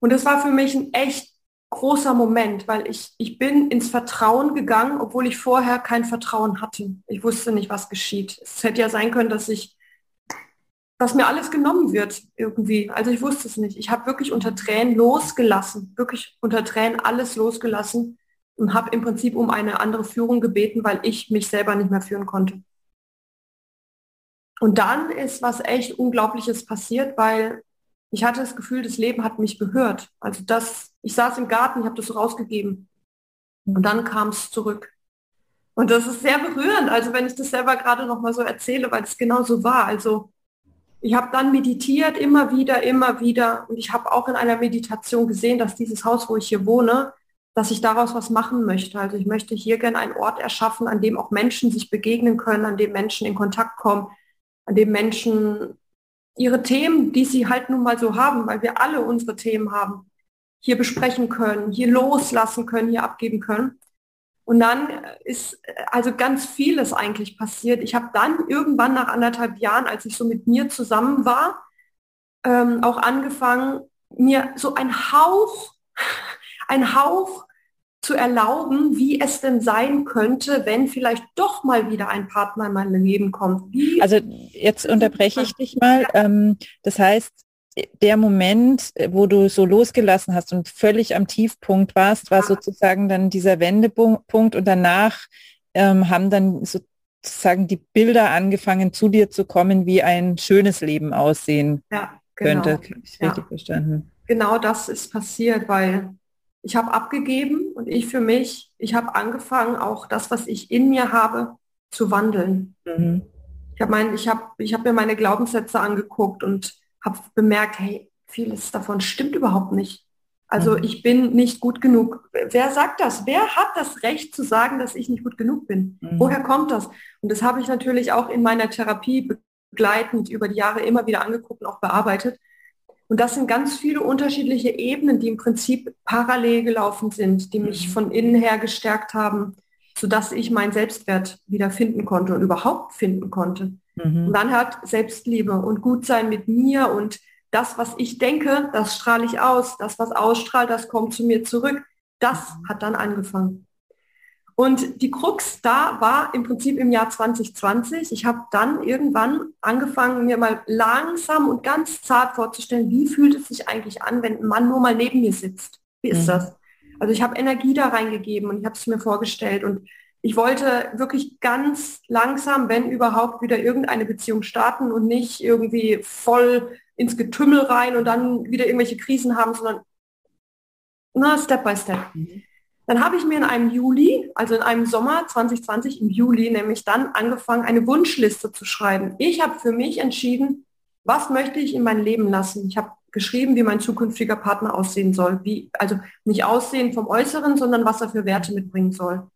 Und 0.00 0.10
das 0.10 0.24
war 0.24 0.40
für 0.40 0.50
mich 0.50 0.74
ein 0.74 0.92
echt 0.92 1.30
großer 1.70 2.14
Moment, 2.14 2.66
weil 2.66 2.88
ich, 2.88 3.14
ich 3.18 3.38
bin 3.38 3.70
ins 3.70 3.88
Vertrauen 3.90 4.54
gegangen, 4.54 5.00
obwohl 5.00 5.26
ich 5.26 5.36
vorher 5.36 5.78
kein 5.78 6.04
Vertrauen 6.04 6.60
hatte. 6.60 6.96
Ich 7.06 7.22
wusste 7.22 7.52
nicht, 7.52 7.70
was 7.70 7.88
geschieht. 7.88 8.38
Es 8.42 8.64
hätte 8.64 8.80
ja 8.80 8.88
sein 8.88 9.10
können, 9.10 9.30
dass 9.30 9.48
ich, 9.48 9.76
dass 11.00 11.14
mir 11.14 11.26
alles 11.26 11.50
genommen 11.50 11.94
wird 11.94 12.24
irgendwie. 12.36 12.90
Also 12.90 13.10
ich 13.10 13.22
wusste 13.22 13.48
es 13.48 13.56
nicht. 13.56 13.78
Ich 13.78 13.88
habe 13.88 14.04
wirklich 14.04 14.32
unter 14.32 14.54
Tränen 14.54 14.94
losgelassen, 14.94 15.94
wirklich 15.96 16.36
unter 16.42 16.62
Tränen 16.62 17.00
alles 17.00 17.36
losgelassen 17.36 18.18
und 18.56 18.74
habe 18.74 18.90
im 18.90 19.00
Prinzip 19.00 19.34
um 19.34 19.48
eine 19.48 19.80
andere 19.80 20.04
Führung 20.04 20.42
gebeten, 20.42 20.84
weil 20.84 21.00
ich 21.02 21.30
mich 21.30 21.48
selber 21.48 21.74
nicht 21.74 21.90
mehr 21.90 22.02
führen 22.02 22.26
konnte. 22.26 22.62
Und 24.60 24.76
dann 24.76 25.08
ist 25.10 25.40
was 25.40 25.60
echt 25.64 25.98
Unglaubliches 25.98 26.66
passiert, 26.66 27.16
weil 27.16 27.64
ich 28.10 28.22
hatte 28.22 28.40
das 28.40 28.54
Gefühl, 28.54 28.82
das 28.82 28.98
Leben 28.98 29.24
hat 29.24 29.38
mich 29.38 29.58
gehört. 29.58 30.10
Also 30.20 30.42
das, 30.44 30.92
ich 31.00 31.14
saß 31.14 31.38
im 31.38 31.48
Garten, 31.48 31.80
ich 31.80 31.86
habe 31.86 31.96
das 31.96 32.14
rausgegeben. 32.14 32.90
Und 33.64 33.82
dann 33.84 34.04
kam 34.04 34.28
es 34.28 34.50
zurück. 34.50 34.92
Und 35.72 35.90
das 35.90 36.06
ist 36.06 36.20
sehr 36.20 36.38
berührend, 36.40 36.90
also 36.90 37.14
wenn 37.14 37.26
ich 37.26 37.36
das 37.36 37.48
selber 37.48 37.76
gerade 37.76 38.04
noch 38.04 38.20
mal 38.20 38.34
so 38.34 38.42
erzähle, 38.42 38.90
weil 38.92 39.04
es 39.04 39.16
genau 39.16 39.42
so 39.44 39.64
war. 39.64 39.86
Also 39.86 40.30
ich 41.00 41.14
habe 41.14 41.28
dann 41.32 41.52
meditiert, 41.52 42.18
immer 42.18 42.52
wieder, 42.56 42.82
immer 42.82 43.20
wieder. 43.20 43.66
Und 43.68 43.78
ich 43.78 43.92
habe 43.92 44.12
auch 44.12 44.28
in 44.28 44.36
einer 44.36 44.56
Meditation 44.56 45.26
gesehen, 45.26 45.58
dass 45.58 45.76
dieses 45.76 46.04
Haus, 46.04 46.28
wo 46.28 46.36
ich 46.36 46.48
hier 46.48 46.66
wohne, 46.66 47.12
dass 47.54 47.70
ich 47.70 47.80
daraus 47.80 48.14
was 48.14 48.30
machen 48.30 48.64
möchte. 48.64 48.98
Also 49.00 49.16
ich 49.16 49.26
möchte 49.26 49.54
hier 49.54 49.78
gerne 49.78 49.98
einen 49.98 50.16
Ort 50.16 50.40
erschaffen, 50.40 50.88
an 50.88 51.00
dem 51.00 51.18
auch 51.18 51.30
Menschen 51.30 51.70
sich 51.70 51.90
begegnen 51.90 52.36
können, 52.36 52.64
an 52.64 52.76
dem 52.76 52.92
Menschen 52.92 53.26
in 53.26 53.34
Kontakt 53.34 53.76
kommen, 53.78 54.08
an 54.66 54.74
dem 54.74 54.90
Menschen 54.92 55.78
ihre 56.36 56.62
Themen, 56.62 57.12
die 57.12 57.24
sie 57.24 57.48
halt 57.48 57.70
nun 57.70 57.82
mal 57.82 57.98
so 57.98 58.14
haben, 58.14 58.46
weil 58.46 58.62
wir 58.62 58.80
alle 58.80 59.00
unsere 59.00 59.36
Themen 59.36 59.72
haben, 59.72 60.10
hier 60.62 60.76
besprechen 60.76 61.28
können, 61.28 61.72
hier 61.72 61.88
loslassen 61.88 62.66
können, 62.66 62.90
hier 62.90 63.02
abgeben 63.02 63.40
können. 63.40 63.78
Und 64.50 64.58
dann 64.58 64.88
ist 65.24 65.62
also 65.92 66.12
ganz 66.12 66.44
vieles 66.44 66.92
eigentlich 66.92 67.38
passiert. 67.38 67.84
Ich 67.84 67.94
habe 67.94 68.10
dann 68.12 68.48
irgendwann 68.48 68.94
nach 68.94 69.06
anderthalb 69.06 69.58
Jahren, 69.58 69.86
als 69.86 70.06
ich 70.06 70.16
so 70.16 70.24
mit 70.24 70.48
mir 70.48 70.68
zusammen 70.68 71.24
war, 71.24 71.62
ähm, 72.42 72.82
auch 72.82 72.96
angefangen, 72.96 73.82
mir 74.08 74.52
so 74.56 74.74
ein 74.74 75.12
Hauch, 75.12 75.74
ein 76.66 76.96
Hauch 76.96 77.46
zu 78.02 78.14
erlauben, 78.14 78.96
wie 78.96 79.20
es 79.20 79.40
denn 79.40 79.60
sein 79.60 80.04
könnte, 80.04 80.66
wenn 80.66 80.88
vielleicht 80.88 81.22
doch 81.36 81.62
mal 81.62 81.88
wieder 81.88 82.08
ein 82.08 82.26
Partner 82.26 82.66
in 82.66 82.72
mein 82.72 82.92
Leben 82.92 83.30
kommt. 83.30 83.72
Wie 83.72 84.02
also 84.02 84.16
jetzt 84.16 84.84
unterbreche 84.84 85.42
ich 85.42 85.54
dich 85.54 85.76
mal. 85.76 86.08
Ähm, 86.12 86.58
das 86.82 86.98
heißt, 86.98 87.32
der 88.02 88.16
Moment, 88.16 88.92
wo 89.10 89.26
du 89.26 89.48
so 89.48 89.64
losgelassen 89.64 90.34
hast 90.34 90.52
und 90.52 90.68
völlig 90.68 91.16
am 91.16 91.26
Tiefpunkt 91.26 91.94
warst, 91.94 92.30
war 92.30 92.42
sozusagen 92.42 93.08
dann 93.08 93.30
dieser 93.30 93.60
Wendepunkt 93.60 94.54
und 94.54 94.66
danach 94.66 95.26
ähm, 95.74 96.08
haben 96.08 96.30
dann 96.30 96.64
sozusagen 96.64 97.66
die 97.66 97.76
Bilder 97.92 98.30
angefangen 98.30 98.92
zu 98.92 99.08
dir 99.08 99.30
zu 99.30 99.44
kommen, 99.44 99.86
wie 99.86 100.02
ein 100.02 100.38
schönes 100.38 100.80
Leben 100.80 101.12
aussehen 101.12 101.82
ja, 101.90 102.20
genau. 102.34 102.62
könnte. 102.62 102.80
Ich 103.02 103.20
richtig 103.20 103.44
ja. 103.44 103.48
verstanden. 103.48 104.10
Genau 104.26 104.58
das 104.58 104.88
ist 104.88 105.12
passiert, 105.12 105.68
weil 105.68 106.14
ich 106.62 106.76
habe 106.76 106.92
abgegeben 106.92 107.72
und 107.74 107.88
ich 107.88 108.06
für 108.06 108.20
mich, 108.20 108.70
ich 108.78 108.94
habe 108.94 109.14
angefangen, 109.14 109.76
auch 109.76 110.06
das, 110.06 110.30
was 110.30 110.46
ich 110.46 110.70
in 110.70 110.90
mir 110.90 111.12
habe, 111.12 111.56
zu 111.90 112.10
wandeln. 112.10 112.74
Mhm. 112.84 113.22
Ich 113.74 113.80
habe 113.80 114.14
ich 114.14 114.28
hab, 114.28 114.54
ich 114.58 114.74
hab 114.74 114.84
mir 114.84 114.92
meine 114.92 115.16
Glaubenssätze 115.16 115.80
angeguckt 115.80 116.44
und 116.44 116.79
habe 117.04 117.18
bemerkt, 117.34 117.78
hey, 117.78 118.10
vieles 118.26 118.70
davon 118.70 119.00
stimmt 119.00 119.34
überhaupt 119.34 119.72
nicht. 119.72 120.04
Also 120.50 120.76
mhm. 120.76 120.84
ich 120.84 121.02
bin 121.02 121.32
nicht 121.32 121.60
gut 121.60 121.80
genug. 121.80 122.28
Wer 122.32 122.70
sagt 122.72 123.00
das? 123.00 123.24
Wer 123.24 123.56
hat 123.56 123.68
das 123.76 124.02
Recht 124.02 124.34
zu 124.34 124.42
sagen, 124.42 124.78
dass 124.78 124.96
ich 124.96 125.08
nicht 125.08 125.22
gut 125.22 125.38
genug 125.38 125.66
bin? 125.68 125.98
Mhm. 126.00 126.18
Woher 126.18 126.42
kommt 126.42 126.70
das? 126.72 126.88
Und 127.20 127.30
das 127.30 127.42
habe 127.42 127.60
ich 127.60 127.68
natürlich 127.68 128.12
auch 128.12 128.28
in 128.28 128.42
meiner 128.42 128.68
Therapie 128.68 129.30
begleitend 129.70 130.28
über 130.28 130.48
die 130.48 130.56
Jahre 130.56 130.80
immer 130.80 131.06
wieder 131.06 131.24
angeguckt 131.24 131.62
und 131.62 131.68
auch 131.68 131.80
bearbeitet. 131.80 132.38
Und 133.06 133.18
das 133.18 133.34
sind 133.34 133.46
ganz 133.46 133.76
viele 133.78 134.00
unterschiedliche 134.00 134.70
Ebenen, 134.70 135.20
die 135.20 135.28
im 135.28 135.36
Prinzip 135.36 135.94
parallel 136.04 136.64
gelaufen 136.64 137.10
sind, 137.10 137.52
die 137.52 137.60
mich 137.60 137.88
mhm. 137.88 137.92
von 137.92 138.10
innen 138.10 138.34
her 138.34 138.58
gestärkt 138.58 139.14
haben, 139.14 139.56
sodass 139.96 140.32
ich 140.32 140.50
meinen 140.50 140.72
Selbstwert 140.72 141.38
wieder 141.46 141.70
finden 141.70 142.04
konnte 142.04 142.34
und 142.34 142.42
überhaupt 142.42 142.94
finden 142.94 143.30
konnte. 143.30 143.72
Mhm. 143.96 144.28
Und 144.28 144.32
dann 144.32 144.50
hat 144.50 144.78
Selbstliebe 144.86 145.52
und 145.52 145.80
Gutsein 145.80 146.28
mit 146.28 146.48
mir 146.48 146.90
und 146.90 147.20
das, 147.50 147.78
was 147.78 147.94
ich 147.98 148.18
denke, 148.18 148.70
das 148.72 148.96
strahle 148.96 149.24
ich 149.24 149.40
aus. 149.40 149.76
Das, 149.76 149.98
was 149.98 150.12
ausstrahlt, 150.12 150.70
das 150.70 150.88
kommt 150.88 151.14
zu 151.14 151.24
mir 151.24 151.44
zurück. 151.44 151.82
Das 152.20 152.38
mhm. 152.38 152.68
hat 152.68 152.82
dann 152.82 152.94
angefangen. 152.94 153.66
Und 154.54 155.00
die 155.00 155.10
Krux 155.10 155.62
da 155.62 155.96
war 156.00 156.34
im 156.34 156.42
Prinzip 156.42 156.78
im 156.78 156.92
Jahr 156.92 157.08
2020. 157.08 158.12
Ich 158.12 158.26
habe 158.26 158.40
dann 158.50 158.82
irgendwann 158.82 159.54
angefangen, 159.62 160.26
mir 160.26 160.36
mal 160.36 160.60
langsam 160.66 161.48
und 161.48 161.62
ganz 161.62 162.02
zart 162.02 162.34
vorzustellen, 162.34 162.90
wie 162.90 163.06
fühlt 163.06 163.34
es 163.34 163.48
sich 163.48 163.68
eigentlich 163.68 164.02
an, 164.02 164.22
wenn 164.22 164.36
ein 164.36 164.46
Mann 164.46 164.68
nur 164.68 164.78
mal 164.78 164.94
neben 164.94 165.22
mir 165.22 165.32
sitzt. 165.32 165.80
Wie 166.02 166.10
ist 166.10 166.24
mhm. 166.24 166.32
das? 166.32 166.56
Also 166.98 167.12
ich 167.12 167.22
habe 167.22 167.38
Energie 167.38 167.72
da 167.72 167.88
reingegeben 167.88 168.50
und 168.50 168.58
ich 168.58 168.64
habe 168.66 168.74
es 168.74 168.86
mir 168.86 168.98
vorgestellt 168.98 169.64
und 169.64 169.88
ich 170.22 170.36
wollte 170.36 170.90
wirklich 170.94 171.40
ganz 171.40 172.00
langsam, 172.08 172.68
wenn 172.68 172.90
überhaupt, 172.90 173.42
wieder 173.42 173.58
irgendeine 173.58 174.04
Beziehung 174.04 174.42
starten 174.42 174.92
und 174.92 175.06
nicht 175.06 175.42
irgendwie 175.42 176.00
voll 176.02 176.76
ins 176.96 177.16
Getümmel 177.16 177.60
rein 177.60 177.96
und 177.96 178.04
dann 178.04 178.44
wieder 178.50 178.66
irgendwelche 178.66 178.98
Krisen 178.98 179.36
haben, 179.36 179.54
sondern 179.54 179.80
na, 181.14 181.38
Step 181.38 181.64
by 181.64 181.76
Step. 181.76 182.14
Mhm. 182.14 182.42
Dann 182.86 183.04
habe 183.04 183.16
ich 183.16 183.24
mir 183.24 183.38
in 183.38 183.44
einem 183.44 183.70
Juli, 183.70 184.30
also 184.34 184.56
in 184.56 184.62
einem 184.62 184.84
Sommer 184.84 185.26
2020 185.26 186.00
im 186.00 186.10
Juli, 186.10 186.50
nämlich 186.50 186.84
dann 186.84 187.06
angefangen, 187.14 187.64
eine 187.64 187.86
Wunschliste 187.86 188.52
zu 188.52 188.64
schreiben. 188.64 189.14
Ich 189.18 189.40
habe 189.40 189.58
für 189.60 189.72
mich 189.72 189.98
entschieden, 189.98 190.66
was 191.04 191.30
möchte 191.30 191.60
ich 191.60 191.74
in 191.74 191.82
mein 191.82 192.02
Leben 192.02 192.28
lassen. 192.28 192.68
Ich 192.68 192.76
habe 192.76 192.90
geschrieben, 193.12 193.56
wie 193.56 193.62
mein 193.62 193.80
zukünftiger 193.80 194.36
Partner 194.36 194.74
aussehen 194.74 195.14
soll. 195.14 195.40
Wie, 195.44 195.70
also 195.72 195.98
nicht 196.24 196.44
aussehen 196.44 196.92
vom 196.92 197.06
Äußeren, 197.06 197.56
sondern 197.56 197.84
was 197.84 198.00
er 198.00 198.10
für 198.10 198.24
Werte 198.24 198.52
mitbringen 198.52 198.92
soll. 198.92 199.30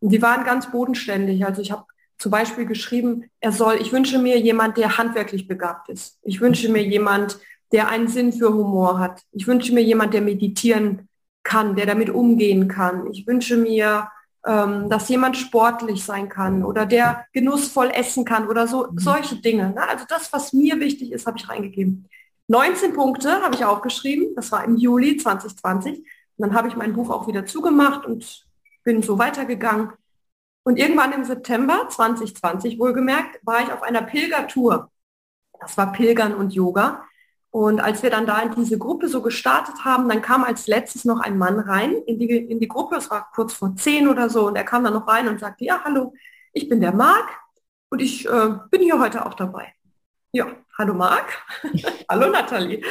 Und 0.00 0.10
die 0.10 0.22
waren 0.22 0.44
ganz 0.44 0.70
bodenständig. 0.70 1.44
Also 1.44 1.62
ich 1.62 1.72
habe 1.72 1.84
zum 2.18 2.32
Beispiel 2.32 2.66
geschrieben, 2.66 3.30
er 3.40 3.52
soll, 3.52 3.76
ich 3.80 3.92
wünsche 3.92 4.18
mir 4.18 4.38
jemand, 4.38 4.76
der 4.76 4.98
handwerklich 4.98 5.46
begabt 5.46 5.88
ist. 5.88 6.18
Ich 6.22 6.40
wünsche 6.40 6.70
mir 6.70 6.82
jemand, 6.82 7.38
der 7.72 7.88
einen 7.88 8.08
Sinn 8.08 8.32
für 8.32 8.52
Humor 8.52 8.98
hat. 8.98 9.22
Ich 9.32 9.46
wünsche 9.46 9.72
mir 9.72 9.82
jemand, 9.82 10.14
der 10.14 10.22
meditieren 10.22 11.08
kann, 11.42 11.76
der 11.76 11.86
damit 11.86 12.10
umgehen 12.10 12.68
kann. 12.68 13.10
Ich 13.12 13.26
wünsche 13.26 13.56
mir, 13.56 14.08
ähm, 14.46 14.88
dass 14.88 15.08
jemand 15.08 15.36
sportlich 15.36 16.04
sein 16.04 16.28
kann 16.28 16.64
oder 16.64 16.86
der 16.86 17.26
genussvoll 17.32 17.90
essen 17.90 18.24
kann 18.24 18.48
oder 18.48 18.66
so 18.66 18.88
mhm. 18.90 18.98
solche 18.98 19.36
Dinge. 19.36 19.70
Ne? 19.70 19.88
Also 19.88 20.04
das, 20.08 20.32
was 20.32 20.52
mir 20.52 20.80
wichtig 20.80 21.12
ist, 21.12 21.26
habe 21.26 21.38
ich 21.38 21.48
reingegeben. 21.48 22.08
19 22.48 22.94
Punkte 22.94 23.42
habe 23.42 23.54
ich 23.54 23.64
aufgeschrieben. 23.64 24.34
Das 24.34 24.50
war 24.50 24.64
im 24.64 24.76
Juli 24.76 25.16
2020. 25.16 25.98
Und 25.98 26.06
dann 26.38 26.54
habe 26.54 26.68
ich 26.68 26.76
mein 26.76 26.94
Buch 26.94 27.10
auch 27.10 27.28
wieder 27.28 27.44
zugemacht 27.44 28.06
und 28.06 28.47
bin 28.84 29.02
so 29.02 29.18
weitergegangen. 29.18 29.92
Und 30.62 30.78
irgendwann 30.78 31.12
im 31.12 31.24
September 31.24 31.88
2020 31.88 32.78
wohlgemerkt, 32.78 33.40
war 33.44 33.62
ich 33.62 33.72
auf 33.72 33.82
einer 33.82 34.02
Pilgertour. 34.02 34.90
Das 35.60 35.76
war 35.76 35.92
Pilgern 35.92 36.34
und 36.34 36.52
Yoga. 36.52 37.04
Und 37.50 37.80
als 37.80 38.02
wir 38.02 38.10
dann 38.10 38.26
da 38.26 38.40
in 38.40 38.54
diese 38.54 38.76
Gruppe 38.76 39.08
so 39.08 39.22
gestartet 39.22 39.84
haben, 39.84 40.08
dann 40.08 40.20
kam 40.20 40.44
als 40.44 40.66
letztes 40.66 41.04
noch 41.04 41.20
ein 41.20 41.38
Mann 41.38 41.58
rein 41.58 41.92
in 42.06 42.18
die, 42.18 42.28
in 42.28 42.60
die 42.60 42.68
Gruppe. 42.68 42.96
Es 42.96 43.10
war 43.10 43.30
kurz 43.34 43.54
vor 43.54 43.74
zehn 43.76 44.08
oder 44.08 44.28
so. 44.28 44.46
Und 44.46 44.56
er 44.56 44.64
kam 44.64 44.84
dann 44.84 44.92
noch 44.92 45.08
rein 45.08 45.28
und 45.28 45.40
sagte, 45.40 45.64
ja, 45.64 45.82
hallo, 45.84 46.12
ich 46.52 46.68
bin 46.68 46.80
der 46.80 46.92
Marc 46.92 47.28
und 47.88 48.00
ich 48.00 48.26
äh, 48.26 48.50
bin 48.70 48.82
hier 48.82 49.00
heute 49.00 49.24
auch 49.24 49.34
dabei. 49.34 49.74
Ja, 50.32 50.48
hallo 50.76 50.92
Marc. 50.94 51.42
hallo 52.08 52.30
Nathalie. 52.30 52.82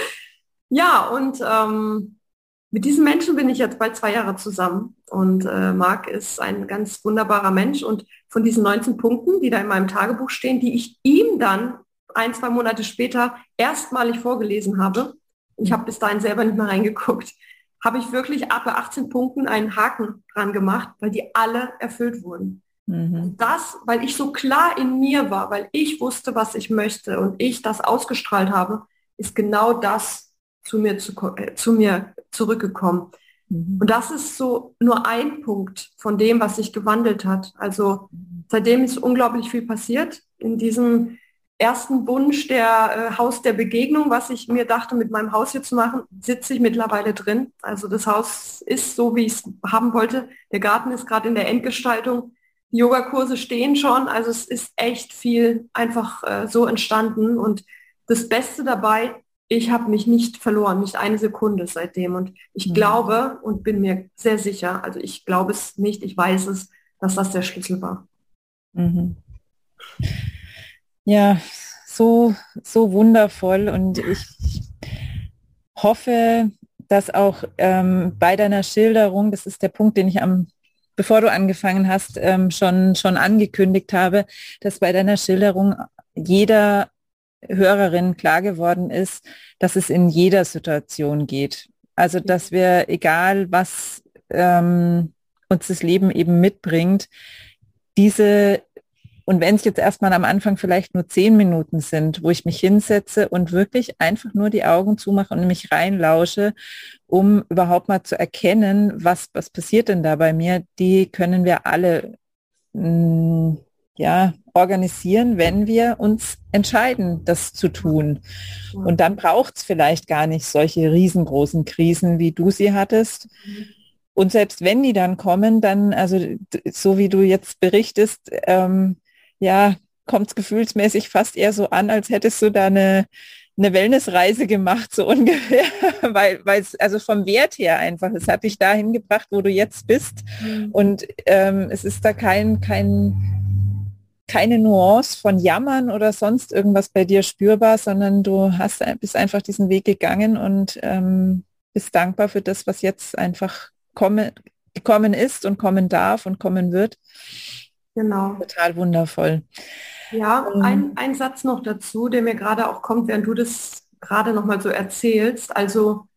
Ja, 0.70 1.08
und 1.08 1.40
ähm, 1.48 2.17
mit 2.72 2.86
diesem 2.86 3.04
Menschen 3.04 3.36
bin 3.36 3.50
ich 3.50 3.60
jetzt 3.60 3.80
bald 3.80 3.96
zwei 3.96 4.14
Jahre 4.14 4.36
zusammen 4.36 4.96
und 5.10 5.46
äh, 5.46 5.74
Marc 5.74 6.08
ist 6.08 6.42
ein 6.42 6.68
ganz 6.68 7.04
wunderbarer 7.04 7.52
Mensch 7.52 7.84
und 7.84 8.06
von 8.28 8.44
diesen 8.44 8.64
19 8.64 8.98
Punkten, 8.98 9.42
die 9.42 9.50
da 9.50 9.60
in 9.60 9.68
meinem 9.68 9.88
Tagebuch 9.88 10.30
stehen, 10.30 10.60
die 10.60 10.76
ich 10.76 11.00
ihm 11.04 11.40
dann 11.40 11.80
ein, 12.14 12.34
zwei 12.34 12.50
Monate 12.50 12.84
später 12.84 13.38
erstmalig 13.56 14.20
vorgelesen 14.20 14.84
habe, 14.84 15.14
ich 15.58 15.72
habe 15.72 15.86
bis 15.86 16.00
dahin 16.00 16.20
selber 16.20 16.44
nicht 16.44 16.58
mehr 16.58 16.68
reingeguckt, 16.68 17.34
habe 17.84 18.00
ich 18.00 18.12
wirklich 18.12 18.52
ab 18.52 18.68
18 18.68 19.10
Punkten 19.10 19.48
einen 19.48 19.76
Haken 19.76 20.24
dran 20.34 20.52
gemacht, 20.52 20.90
weil 21.00 21.12
die 21.12 21.34
alle 21.36 21.74
erfüllt 21.80 22.24
wurden. 22.24 22.62
Mhm. 22.86 23.36
Das, 23.38 23.78
weil 23.86 24.04
ich 24.04 24.16
so 24.16 24.32
klar 24.32 24.78
in 24.78 25.00
mir 25.00 25.30
war, 25.30 25.50
weil 25.50 25.70
ich 25.72 26.00
wusste, 26.00 26.36
was 26.36 26.56
ich 26.56 26.70
möchte 26.70 27.20
und 27.20 27.36
ich 27.42 27.62
das 27.62 27.82
ausgestrahlt 27.82 28.50
habe, 28.50 28.84
ist 29.18 29.36
genau 29.36 29.74
das, 29.74 30.27
zu 30.68 30.80
mir, 30.80 30.98
zu, 30.98 31.14
äh, 31.38 31.56
zu 31.56 31.74
mir 31.74 32.14
zurückgekommen. 32.32 33.12
Mhm. 33.50 33.78
Und 33.82 33.90
das 33.90 34.12
ist 34.12 34.38
so 34.38 34.76
nur 34.80 35.08
ein 35.08 35.42
Punkt 35.42 35.92
von 35.98 36.18
dem, 36.18 36.40
was 36.40 36.58
sich 36.58 36.74
gewandelt 36.74 37.26
hat. 37.26 37.54
Also 37.58 38.10
seitdem 38.50 38.84
ist 38.84 38.98
unglaublich 38.98 39.50
viel 39.50 39.64
passiert. 39.64 40.22
In 40.38 40.58
diesem 40.58 41.18
ersten 41.58 42.06
Wunsch 42.08 42.48
der 42.48 43.12
äh, 43.14 43.18
Haus 43.18 43.42
der 43.42 43.54
Begegnung, 43.54 44.10
was 44.10 44.30
ich 44.30 44.48
mir 44.48 44.66
dachte, 44.66 44.96
mit 44.96 45.10
meinem 45.10 45.32
Haus 45.32 45.54
hier 45.54 45.64
zu 45.64 45.76
machen, 45.76 46.04
sitze 46.22 46.54
ich 46.54 46.60
mittlerweile 46.60 47.14
drin. 47.14 47.54
Also 47.62 47.88
das 47.88 48.06
Haus 48.06 48.62
ist 48.62 48.96
so, 48.96 49.16
wie 49.16 49.26
ich 49.26 49.34
es 49.34 49.44
haben 49.66 49.94
wollte. 49.94 50.30
Der 50.52 50.60
Garten 50.60 50.92
ist 50.92 51.08
gerade 51.08 51.30
in 51.30 51.36
der 51.36 51.48
Endgestaltung. 51.48 52.34
Die 52.72 52.78
Yogakurse 52.80 53.38
stehen 53.38 53.76
schon. 53.76 54.08
Also 54.08 54.30
es 54.30 54.46
ist 54.46 54.74
echt 54.76 55.14
viel 55.14 55.70
einfach 55.74 56.24
äh, 56.24 56.48
so 56.48 56.66
entstanden. 56.66 57.38
Und 57.38 57.64
das 58.08 58.30
Beste 58.30 58.64
dabei, 58.64 59.16
ich 59.48 59.70
habe 59.70 59.90
mich 59.90 60.08
nicht 60.08 60.38
verloren, 60.38 60.82
nicht 60.82 60.98
eine 60.98 61.18
Sekunde 61.18 61.68
seitdem. 61.68 62.16
Und 62.16 62.34
ich 62.54 62.68
mhm. 62.68 62.74
glaube 62.74 63.40
und 63.42 63.64
bin 63.64 63.82
mir 63.82 64.10
sehr 64.16 64.38
sicher, 64.38 64.84
also 64.84 65.00
ich 65.00 65.26
glaube 65.26 65.52
es 65.52 65.78
nicht, 65.78 66.04
ich 66.04 66.18
weiß 66.18 66.48
es, 66.48 66.70
dass 67.00 67.16
das 67.16 67.32
der 67.32 67.42
Schlüssel 67.42 67.82
war. 67.82 68.08
Mhm. 68.74 69.18
Ja, 71.06 71.40
so, 71.86 72.36
so 72.64 72.92
wundervoll. 72.92 73.70
Und 73.70 74.00
ich 74.00 74.26
hoffe, 75.78 76.52
dass 76.90 77.10
auch 77.10 77.44
ähm, 77.58 78.16
bei 78.20 78.36
deiner 78.36 78.64
Schilderung, 78.64 79.32
das 79.32 79.46
ist 79.46 79.62
der 79.62 79.70
Punkt, 79.70 79.98
den 79.98 80.08
ich 80.08 80.22
am 80.22 80.48
bevor 80.98 81.22
du 81.22 81.32
angefangen 81.32 81.88
hast, 81.88 82.18
ähm, 82.20 82.50
schon, 82.52 82.96
schon 82.96 83.18
angekündigt 83.18 83.94
habe, 83.94 84.26
dass 84.62 84.80
bei 84.80 84.92
deiner 84.92 85.16
Schilderung 85.16 85.76
jeder 86.16 86.90
Hörerin 87.42 88.18
klar 88.18 88.42
geworden 88.42 88.90
ist, 88.90 89.26
dass 89.60 89.76
es 89.76 89.90
in 89.90 90.10
jeder 90.10 90.46
Situation 90.46 91.28
geht. 91.28 91.70
Also 91.96 92.20
dass 92.20 92.52
wir, 92.52 92.90
egal 92.90 93.52
was 93.52 94.04
ähm, 94.30 95.14
uns 95.50 95.68
das 95.68 95.84
Leben 95.84 96.12
eben 96.12 96.40
mitbringt, 96.42 97.10
diese, 97.98 98.62
und 99.26 99.42
wenn 99.42 99.56
es 99.56 99.66
jetzt 99.66 99.80
erstmal 99.80 100.14
am 100.14 100.24
Anfang 100.24 100.58
vielleicht 100.58 100.94
nur 100.94 101.08
zehn 101.08 101.36
Minuten 101.38 101.80
sind, 101.80 102.24
wo 102.24 102.30
ich 102.30 102.46
mich 102.46 102.60
hinsetze 102.60 103.30
und 103.30 103.52
wirklich 103.52 104.00
einfach 104.00 104.34
nur 104.34 104.50
die 104.50 104.64
Augen 104.64 104.98
zumache 104.98 105.34
und 105.34 105.48
mich 105.48 105.72
reinlausche, 105.72 106.54
um 107.08 107.44
überhaupt 107.50 107.88
mal 107.88 108.04
zu 108.04 108.18
erkennen, 108.20 108.94
was, 109.04 109.30
was 109.34 109.50
passiert 109.50 109.90
denn 109.90 110.04
da 110.04 110.16
bei 110.16 110.34
mir, 110.34 110.64
die 110.80 111.12
können 111.12 111.46
wir 111.46 111.66
alle 111.66 112.18
mh, 112.74 112.90
mm, 112.90 113.67
ja, 113.98 114.34
organisieren, 114.54 115.38
wenn 115.38 115.68
wir 115.68 115.96
uns 116.00 116.38
entscheiden, 116.52 117.26
das 117.26 117.54
zu 117.54 117.68
tun. 117.68 118.20
Und 118.74 119.00
dann 119.00 119.16
braucht 119.16 119.58
es 119.58 119.64
vielleicht 119.64 120.08
gar 120.08 120.28
nicht 120.28 120.46
solche 120.46 120.92
riesengroßen 120.92 121.66
Krisen, 121.66 122.20
wie 122.20 122.32
du 122.32 122.50
sie 122.52 122.74
hattest. 122.74 123.28
Und 124.14 124.32
selbst 124.32 124.62
wenn 124.62 124.82
die 124.82 124.94
dann 124.94 125.18
kommen, 125.18 125.62
dann, 125.62 125.94
also 125.94 126.20
so 126.72 126.98
wie 126.98 127.10
du 127.10 127.22
jetzt 127.22 127.60
berichtest, 127.60 128.32
ähm, 128.48 128.98
ja, 129.40 129.76
kommt 130.08 130.30
es 130.30 130.36
gefühlsmäßig 130.36 131.10
fast 131.10 131.38
eher 131.38 131.54
so 131.54 131.70
an, 131.70 131.90
als 131.90 132.10
hättest 132.10 132.42
du 132.42 132.50
da 132.50 132.66
eine, 132.66 133.06
eine 133.58 133.74
Wellnessreise 133.74 134.48
gemacht, 134.48 134.96
so 134.96 135.08
ungefähr, 135.10 135.66
weil 136.02 136.40
weil 136.46 136.62
es 136.62 136.74
also 136.80 136.98
vom 136.98 137.28
Wert 137.28 137.60
her 137.60 137.78
einfach, 137.78 138.12
es 138.14 138.28
hat 138.28 138.44
dich 138.44 138.58
dahin 138.58 138.94
gebracht, 138.94 139.28
wo 139.30 139.42
du 139.42 139.52
jetzt 139.52 139.86
bist. 139.86 140.24
Mhm. 140.42 140.70
Und 140.72 141.08
ähm, 141.28 141.68
es 141.70 141.84
ist 141.84 142.04
da 142.04 142.14
kein, 142.14 142.60
kein 142.60 143.38
keine 144.28 144.60
Nuance 144.60 145.18
von 145.18 145.40
Jammern 145.40 145.90
oder 145.90 146.12
sonst 146.12 146.52
irgendwas 146.52 146.90
bei 146.90 147.06
dir 147.06 147.24
spürbar, 147.24 147.78
sondern 147.78 148.24
du 148.24 148.58
hast, 148.58 148.84
bist 149.00 149.16
einfach 149.16 149.42
diesen 149.42 149.70
Weg 149.70 149.86
gegangen 149.86 150.38
und 150.38 150.78
ähm, 150.84 151.46
bist 151.74 151.96
dankbar 151.96 152.28
für 152.28 152.42
das, 152.42 152.68
was 152.68 152.82
jetzt 152.82 153.18
einfach 153.18 153.70
komme, 153.94 154.34
gekommen 154.74 155.14
ist 155.14 155.46
und 155.46 155.58
kommen 155.58 155.90
darf 155.90 156.26
und 156.26 156.40
kommen 156.40 156.72
wird. 156.72 156.98
Genau. 157.96 158.36
Total 158.36 158.76
wundervoll. 158.76 159.44
Ja, 160.12 160.48
ähm, 160.54 160.62
ein, 160.62 160.92
ein 160.96 161.16
Satz 161.16 161.44
noch 161.44 161.64
dazu, 161.64 162.10
der 162.10 162.22
mir 162.22 162.36
gerade 162.36 162.70
auch 162.70 162.82
kommt, 162.82 163.08
während 163.08 163.26
du 163.28 163.34
das 163.34 163.88
gerade 164.00 164.34
noch 164.34 164.46
mal 164.46 164.62
so 164.62 164.70
erzählst. 164.70 165.56
Also 165.56 166.08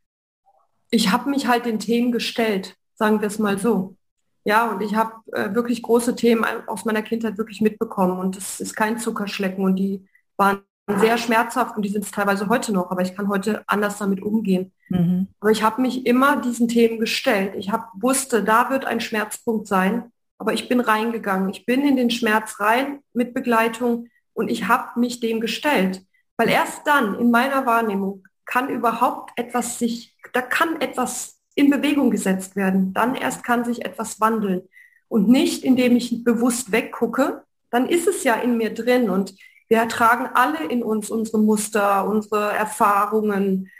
ich 0.90 1.12
habe 1.12 1.30
mich 1.30 1.46
halt 1.46 1.64
den 1.64 1.78
Themen 1.78 2.12
gestellt, 2.12 2.76
sagen 2.94 3.20
wir 3.20 3.28
es 3.28 3.38
mal 3.38 3.58
so. 3.58 3.96
Ja, 4.44 4.70
und 4.70 4.80
ich 4.80 4.94
habe 4.94 5.12
äh, 5.32 5.54
wirklich 5.54 5.82
große 5.82 6.16
Themen 6.16 6.44
aus 6.66 6.84
meiner 6.84 7.02
Kindheit 7.02 7.38
wirklich 7.38 7.60
mitbekommen 7.60 8.18
und 8.18 8.36
es 8.36 8.60
ist 8.60 8.74
kein 8.74 8.98
Zuckerschlecken 8.98 9.64
und 9.64 9.76
die 9.76 10.06
waren 10.36 10.62
sehr 10.98 11.18
schmerzhaft 11.18 11.76
und 11.76 11.82
die 11.84 11.88
sind 11.88 12.04
es 12.04 12.10
teilweise 12.10 12.48
heute 12.48 12.72
noch, 12.72 12.90
aber 12.90 13.02
ich 13.02 13.14
kann 13.14 13.28
heute 13.28 13.62
anders 13.66 13.98
damit 13.98 14.22
umgehen. 14.22 14.72
Mhm. 14.88 15.28
Aber 15.40 15.50
ich 15.50 15.62
habe 15.62 15.82
mich 15.82 16.06
immer 16.06 16.40
diesen 16.40 16.68
Themen 16.68 16.98
gestellt. 16.98 17.54
Ich 17.56 17.70
hab, 17.70 17.90
wusste, 17.94 18.42
da 18.42 18.70
wird 18.70 18.84
ein 18.84 19.00
Schmerzpunkt 19.00 19.68
sein, 19.68 20.10
aber 20.38 20.52
ich 20.52 20.68
bin 20.68 20.80
reingegangen. 20.80 21.50
Ich 21.50 21.66
bin 21.66 21.86
in 21.86 21.96
den 21.96 22.10
Schmerz 22.10 22.58
rein 22.60 23.00
mit 23.12 23.34
Begleitung 23.34 24.08
und 24.32 24.50
ich 24.50 24.68
habe 24.68 24.98
mich 24.98 25.20
dem 25.20 25.40
gestellt. 25.40 26.02
Weil 26.36 26.48
erst 26.48 26.86
dann 26.86 27.16
in 27.16 27.30
meiner 27.30 27.66
Wahrnehmung 27.66 28.24
kann 28.46 28.68
überhaupt 28.68 29.30
etwas 29.36 29.78
sich, 29.78 30.16
da 30.32 30.40
kann 30.40 30.80
etwas 30.80 31.39
in 31.54 31.70
Bewegung 31.70 32.10
gesetzt 32.10 32.56
werden. 32.56 32.92
Dann 32.92 33.14
erst 33.14 33.44
kann 33.44 33.64
sich 33.64 33.84
etwas 33.84 34.20
wandeln. 34.20 34.62
Und 35.08 35.28
nicht, 35.28 35.64
indem 35.64 35.96
ich 35.96 36.22
bewusst 36.24 36.72
weggucke, 36.72 37.42
dann 37.70 37.88
ist 37.88 38.06
es 38.06 38.24
ja 38.24 38.34
in 38.34 38.56
mir 38.56 38.72
drin 38.72 39.10
und 39.10 39.34
wir 39.68 39.86
tragen 39.88 40.28
alle 40.34 40.64
in 40.64 40.82
uns 40.82 41.10
unsere 41.10 41.38
Muster, 41.38 42.06
unsere 42.08 42.52
Erfahrungen, 42.52 43.70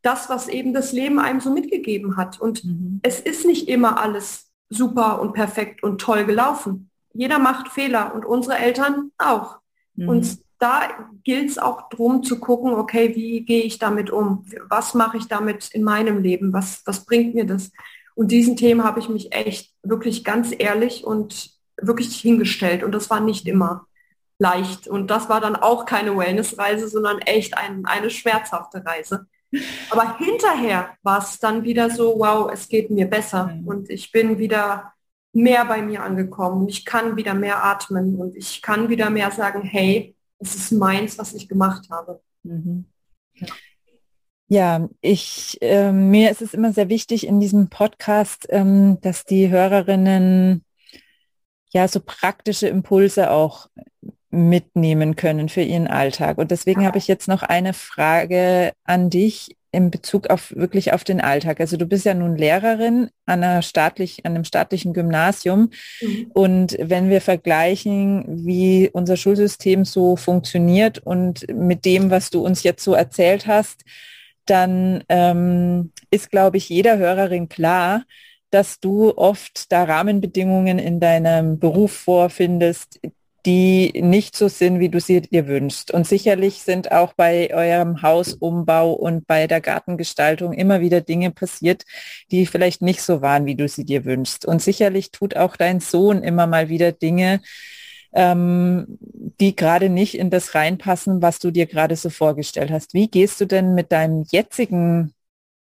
das, 0.00 0.28
was 0.30 0.48
eben 0.48 0.72
das 0.72 0.92
Leben 0.92 1.18
einem 1.18 1.40
so 1.40 1.50
mitgegeben 1.50 2.16
hat. 2.16 2.40
Und 2.40 2.64
mhm. 2.64 3.00
es 3.02 3.20
ist 3.20 3.44
nicht 3.44 3.68
immer 3.68 4.00
alles 4.00 4.50
super 4.70 5.20
und 5.20 5.34
perfekt 5.34 5.82
und 5.82 6.00
toll 6.00 6.24
gelaufen. 6.24 6.90
Jeder 7.12 7.38
macht 7.38 7.68
Fehler 7.68 8.14
und 8.14 8.24
unsere 8.24 8.58
Eltern 8.58 9.12
auch. 9.18 9.58
Mhm. 9.94 10.08
Und 10.08 10.43
da 10.64 10.88
gilt 11.24 11.50
es 11.50 11.58
auch 11.58 11.90
darum 11.90 12.22
zu 12.22 12.40
gucken, 12.40 12.72
okay, 12.72 13.14
wie 13.14 13.42
gehe 13.42 13.64
ich 13.64 13.78
damit 13.78 14.08
um? 14.10 14.46
Was 14.70 14.94
mache 14.94 15.18
ich 15.18 15.28
damit 15.28 15.68
in 15.72 15.84
meinem 15.84 16.22
Leben? 16.22 16.54
Was, 16.54 16.80
was 16.86 17.04
bringt 17.04 17.34
mir 17.34 17.44
das? 17.44 17.70
Und 18.14 18.28
diesen 18.28 18.56
Themen 18.56 18.82
habe 18.82 18.98
ich 18.98 19.10
mich 19.10 19.34
echt 19.34 19.74
wirklich 19.82 20.24
ganz 20.24 20.54
ehrlich 20.56 21.04
und 21.04 21.50
wirklich 21.76 22.16
hingestellt. 22.16 22.82
Und 22.82 22.92
das 22.92 23.10
war 23.10 23.20
nicht 23.20 23.46
immer 23.46 23.86
leicht. 24.38 24.88
Und 24.88 25.10
das 25.10 25.28
war 25.28 25.42
dann 25.42 25.54
auch 25.54 25.84
keine 25.84 26.16
Wellnessreise, 26.16 26.88
sondern 26.88 27.18
echt 27.18 27.58
ein, 27.58 27.84
eine 27.84 28.08
schmerzhafte 28.08 28.86
Reise. 28.86 29.26
Aber 29.90 30.16
hinterher 30.16 30.96
war 31.02 31.18
es 31.18 31.38
dann 31.40 31.62
wieder 31.64 31.90
so, 31.90 32.18
wow, 32.18 32.50
es 32.50 32.70
geht 32.70 32.88
mir 32.90 33.06
besser 33.06 33.48
mhm. 33.48 33.68
und 33.68 33.90
ich 33.90 34.10
bin 34.12 34.38
wieder 34.38 34.94
mehr 35.34 35.66
bei 35.66 35.82
mir 35.82 36.02
angekommen. 36.02 36.68
Ich 36.70 36.86
kann 36.86 37.16
wieder 37.16 37.34
mehr 37.34 37.62
atmen 37.62 38.16
und 38.16 38.34
ich 38.34 38.62
kann 38.62 38.88
wieder 38.88 39.10
mehr 39.10 39.30
sagen, 39.30 39.60
hey, 39.60 40.14
es 40.44 40.54
ist 40.54 40.72
meins, 40.72 41.18
was 41.18 41.34
ich 41.34 41.48
gemacht 41.48 41.88
habe. 41.90 42.20
Mhm. 42.42 42.84
Ja, 44.48 44.88
ich, 45.00 45.58
äh, 45.62 45.90
mir 45.90 46.30
ist 46.30 46.42
es 46.42 46.54
immer 46.54 46.72
sehr 46.72 46.88
wichtig 46.88 47.26
in 47.26 47.40
diesem 47.40 47.70
Podcast, 47.70 48.46
ähm, 48.50 48.98
dass 49.00 49.24
die 49.24 49.48
Hörerinnen 49.48 50.64
ja 51.72 51.88
so 51.88 52.00
praktische 52.04 52.68
Impulse 52.68 53.30
auch 53.30 53.68
mitnehmen 54.30 55.16
können 55.16 55.48
für 55.48 55.62
ihren 55.62 55.86
Alltag. 55.86 56.38
Und 56.38 56.50
deswegen 56.50 56.84
habe 56.84 56.98
ich 56.98 57.08
jetzt 57.08 57.26
noch 57.26 57.42
eine 57.42 57.72
Frage 57.72 58.72
an 58.84 59.08
dich 59.08 59.56
in 59.74 59.90
Bezug 59.90 60.30
auf 60.30 60.54
wirklich 60.56 60.92
auf 60.92 61.04
den 61.04 61.20
Alltag. 61.20 61.60
Also 61.60 61.76
du 61.76 61.86
bist 61.86 62.06
ja 62.06 62.14
nun 62.14 62.36
Lehrerin 62.36 63.10
an, 63.26 63.42
einer 63.42 63.62
staatlich, 63.62 64.24
an 64.24 64.34
einem 64.34 64.44
staatlichen 64.44 64.94
Gymnasium. 64.94 65.70
Mhm. 66.00 66.30
Und 66.32 66.76
wenn 66.80 67.10
wir 67.10 67.20
vergleichen, 67.20 68.24
wie 68.46 68.88
unser 68.92 69.16
Schulsystem 69.16 69.84
so 69.84 70.16
funktioniert 70.16 70.98
und 70.98 71.46
mit 71.52 71.84
dem, 71.84 72.10
was 72.10 72.30
du 72.30 72.44
uns 72.44 72.62
jetzt 72.62 72.84
so 72.84 72.94
erzählt 72.94 73.46
hast, 73.46 73.84
dann 74.46 75.04
ähm, 75.08 75.92
ist, 76.10 76.30
glaube 76.30 76.56
ich, 76.56 76.68
jeder 76.68 76.98
Hörerin 76.98 77.48
klar, 77.48 78.04
dass 78.50 78.78
du 78.78 79.16
oft 79.16 79.72
da 79.72 79.84
Rahmenbedingungen 79.84 80.78
in 80.78 81.00
deinem 81.00 81.58
Beruf 81.58 81.92
vorfindest, 81.92 83.00
die 83.46 83.92
nicht 84.02 84.36
so 84.36 84.48
sind, 84.48 84.80
wie 84.80 84.88
du 84.88 85.00
sie 85.00 85.20
dir 85.20 85.46
wünschst. 85.46 85.90
Und 85.90 86.06
sicherlich 86.06 86.62
sind 86.62 86.92
auch 86.92 87.12
bei 87.12 87.52
eurem 87.52 88.00
Hausumbau 88.00 88.92
und 88.92 89.26
bei 89.26 89.46
der 89.46 89.60
Gartengestaltung 89.60 90.54
immer 90.54 90.80
wieder 90.80 91.02
Dinge 91.02 91.30
passiert, 91.30 91.84
die 92.30 92.46
vielleicht 92.46 92.80
nicht 92.80 93.02
so 93.02 93.20
waren, 93.20 93.44
wie 93.44 93.54
du 93.54 93.68
sie 93.68 93.84
dir 93.84 94.04
wünschst. 94.06 94.46
Und 94.46 94.62
sicherlich 94.62 95.10
tut 95.10 95.36
auch 95.36 95.56
dein 95.56 95.80
Sohn 95.80 96.22
immer 96.22 96.46
mal 96.46 96.70
wieder 96.70 96.92
Dinge, 96.92 97.42
ähm, 98.14 98.98
die 99.40 99.54
gerade 99.54 99.90
nicht 99.90 100.16
in 100.16 100.30
das 100.30 100.54
reinpassen, 100.54 101.20
was 101.20 101.38
du 101.38 101.50
dir 101.50 101.66
gerade 101.66 101.96
so 101.96 102.08
vorgestellt 102.10 102.70
hast. 102.70 102.94
Wie 102.94 103.08
gehst 103.08 103.40
du 103.40 103.46
denn 103.46 103.74
mit 103.74 103.92
deinem 103.92 104.24
jetzigen 104.30 105.12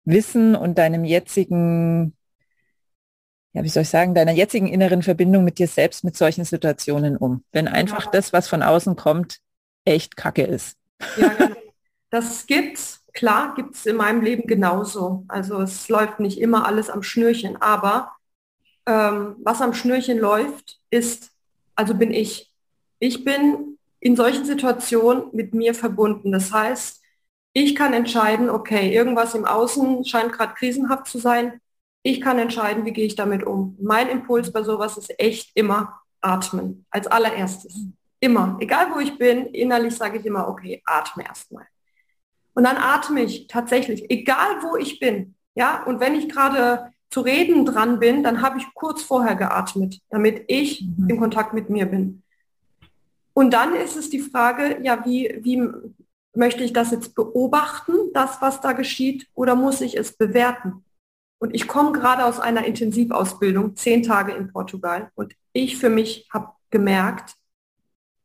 Wissen 0.05 0.55
und 0.55 0.79
deinem 0.79 1.05
jetzigen 1.05 2.16
ja, 3.57 3.65
wie 3.65 3.71
soll 3.71 3.85
ich 3.85 3.89
sagen, 3.89 4.15
deiner 4.15 4.33
jetzigen 4.33 4.67
inneren 4.67 5.03
Verbindung 5.03 5.43
mit 5.43 5.59
dir 5.59 5.67
selbst 5.67 6.05
mit 6.05 6.15
solchen 6.15 6.45
Situationen 6.45 7.17
um? 7.17 7.43
Wenn 7.53 7.69
einfach 7.69 8.05
ja. 8.05 8.11
das, 8.11 8.35
was 8.35 8.49
von 8.49 8.63
außen 8.63 8.97
kommt, 8.97 9.39
echt 9.87 10.15
Kacke 10.15 10.43
ist. 10.43 10.77
Ja, 11.17 11.29
genau. 11.29 11.57
das 12.11 12.47
gibt's. 12.47 13.03
Klar, 13.15 13.55
gibt 13.55 13.75
es 13.75 13.87
in 13.87 13.97
meinem 13.97 14.21
Leben 14.21 14.47
genauso. 14.47 15.25
Also 15.29 15.63
es 15.63 15.89
läuft 15.89 16.21
nicht 16.21 16.39
immer 16.39 16.67
alles 16.67 16.91
am 16.91 17.03
Schnürchen, 17.03 17.57
aber 17.63 18.13
ähm, 18.85 19.37
was 19.43 19.63
am 19.63 19.73
Schnürchen 19.73 20.19
läuft, 20.19 20.79
ist, 20.91 21.31
also 21.75 21.95
bin 21.95 22.13
ich. 22.13 22.53
Ich 22.99 23.25
bin 23.25 23.79
in 24.01 24.17
solchen 24.17 24.45
Situationen 24.45 25.31
mit 25.33 25.55
mir 25.55 25.73
verbunden. 25.73 26.31
Das 26.31 26.53
heißt, 26.53 27.01
ich 27.55 27.75
kann 27.75 27.95
entscheiden, 27.95 28.51
okay, 28.51 28.95
irgendwas 28.95 29.35
im 29.35 29.47
Außen 29.47 30.05
scheint 30.05 30.35
gerade 30.35 30.53
krisenhaft 30.53 31.07
zu 31.07 31.19
sein. 31.19 31.63
Ich 32.07 32.21
kann 32.21 32.39
entscheiden, 32.39 32.85
wie 32.85 32.93
gehe 32.93 33.05
ich 33.05 33.17
damit 33.17 33.45
um. 33.45 33.77
Mein 33.81 34.09
Impuls 34.09 34.53
bei 34.53 34.63
sowas 34.63 34.97
ist 34.97 35.19
echt 35.19 35.51
immer 35.57 36.03
atmen. 36.21 36.87
Als 36.89 37.09
allererstes. 37.09 37.81
Immer. 38.21 38.57
Egal 38.61 38.95
wo 38.95 39.01
ich 39.01 39.19
bin, 39.19 39.47
innerlich 39.47 39.97
sage 39.97 40.19
ich 40.19 40.25
immer, 40.25 40.47
okay, 40.47 40.81
atme 40.87 41.25
erstmal. 41.25 41.67
Und 42.55 42.63
dann 42.63 42.77
atme 42.77 43.23
ich 43.23 43.49
tatsächlich, 43.49 44.09
egal 44.09 44.63
wo 44.63 44.77
ich 44.77 45.01
bin. 45.01 45.35
Ja, 45.57 45.83
und 45.83 45.99
wenn 45.99 46.15
ich 46.15 46.29
gerade 46.29 46.93
zu 47.11 47.23
reden 47.23 47.67
dran 47.67 47.99
bin, 47.99 48.23
dann 48.23 48.41
habe 48.41 48.59
ich 48.59 48.73
kurz 48.73 49.03
vorher 49.03 49.35
geatmet, 49.35 50.01
damit 50.09 50.45
ich 50.47 50.83
mhm. 50.83 51.11
im 51.11 51.19
Kontakt 51.19 51.55
mit 51.55 51.71
mir 51.71 51.87
bin. 51.87 52.23
Und 53.33 53.51
dann 53.51 53.75
ist 53.75 53.97
es 53.97 54.11
die 54.11 54.21
Frage, 54.21 54.79
ja, 54.85 55.05
wie, 55.05 55.41
wie 55.43 55.69
möchte 56.37 56.63
ich 56.63 56.73
das 56.73 56.93
jetzt 56.93 57.17
beobachten, 57.17 57.95
das, 58.15 58.41
was 58.41 58.61
da 58.61 58.75
geschieht, 58.75 59.27
oder 59.35 59.57
muss 59.57 59.81
ich 59.81 59.97
es 59.97 60.17
bewerten? 60.17 60.85
Und 61.39 61.55
ich 61.55 61.69
komme 61.69 61.93
gerade 61.93 62.25
aus 62.25 62.41
einer 62.41 62.65
Intensivausbildung, 62.65 63.77
zehn 63.77 64.03
Tage 64.03 64.33
in 64.33 64.53
Portugal. 64.53 65.11
Und 65.15 65.35
ich 65.53 65.77
für 65.77 65.91
mich 65.91 66.29
habe 66.33 66.53
gemerkt, 66.71 67.35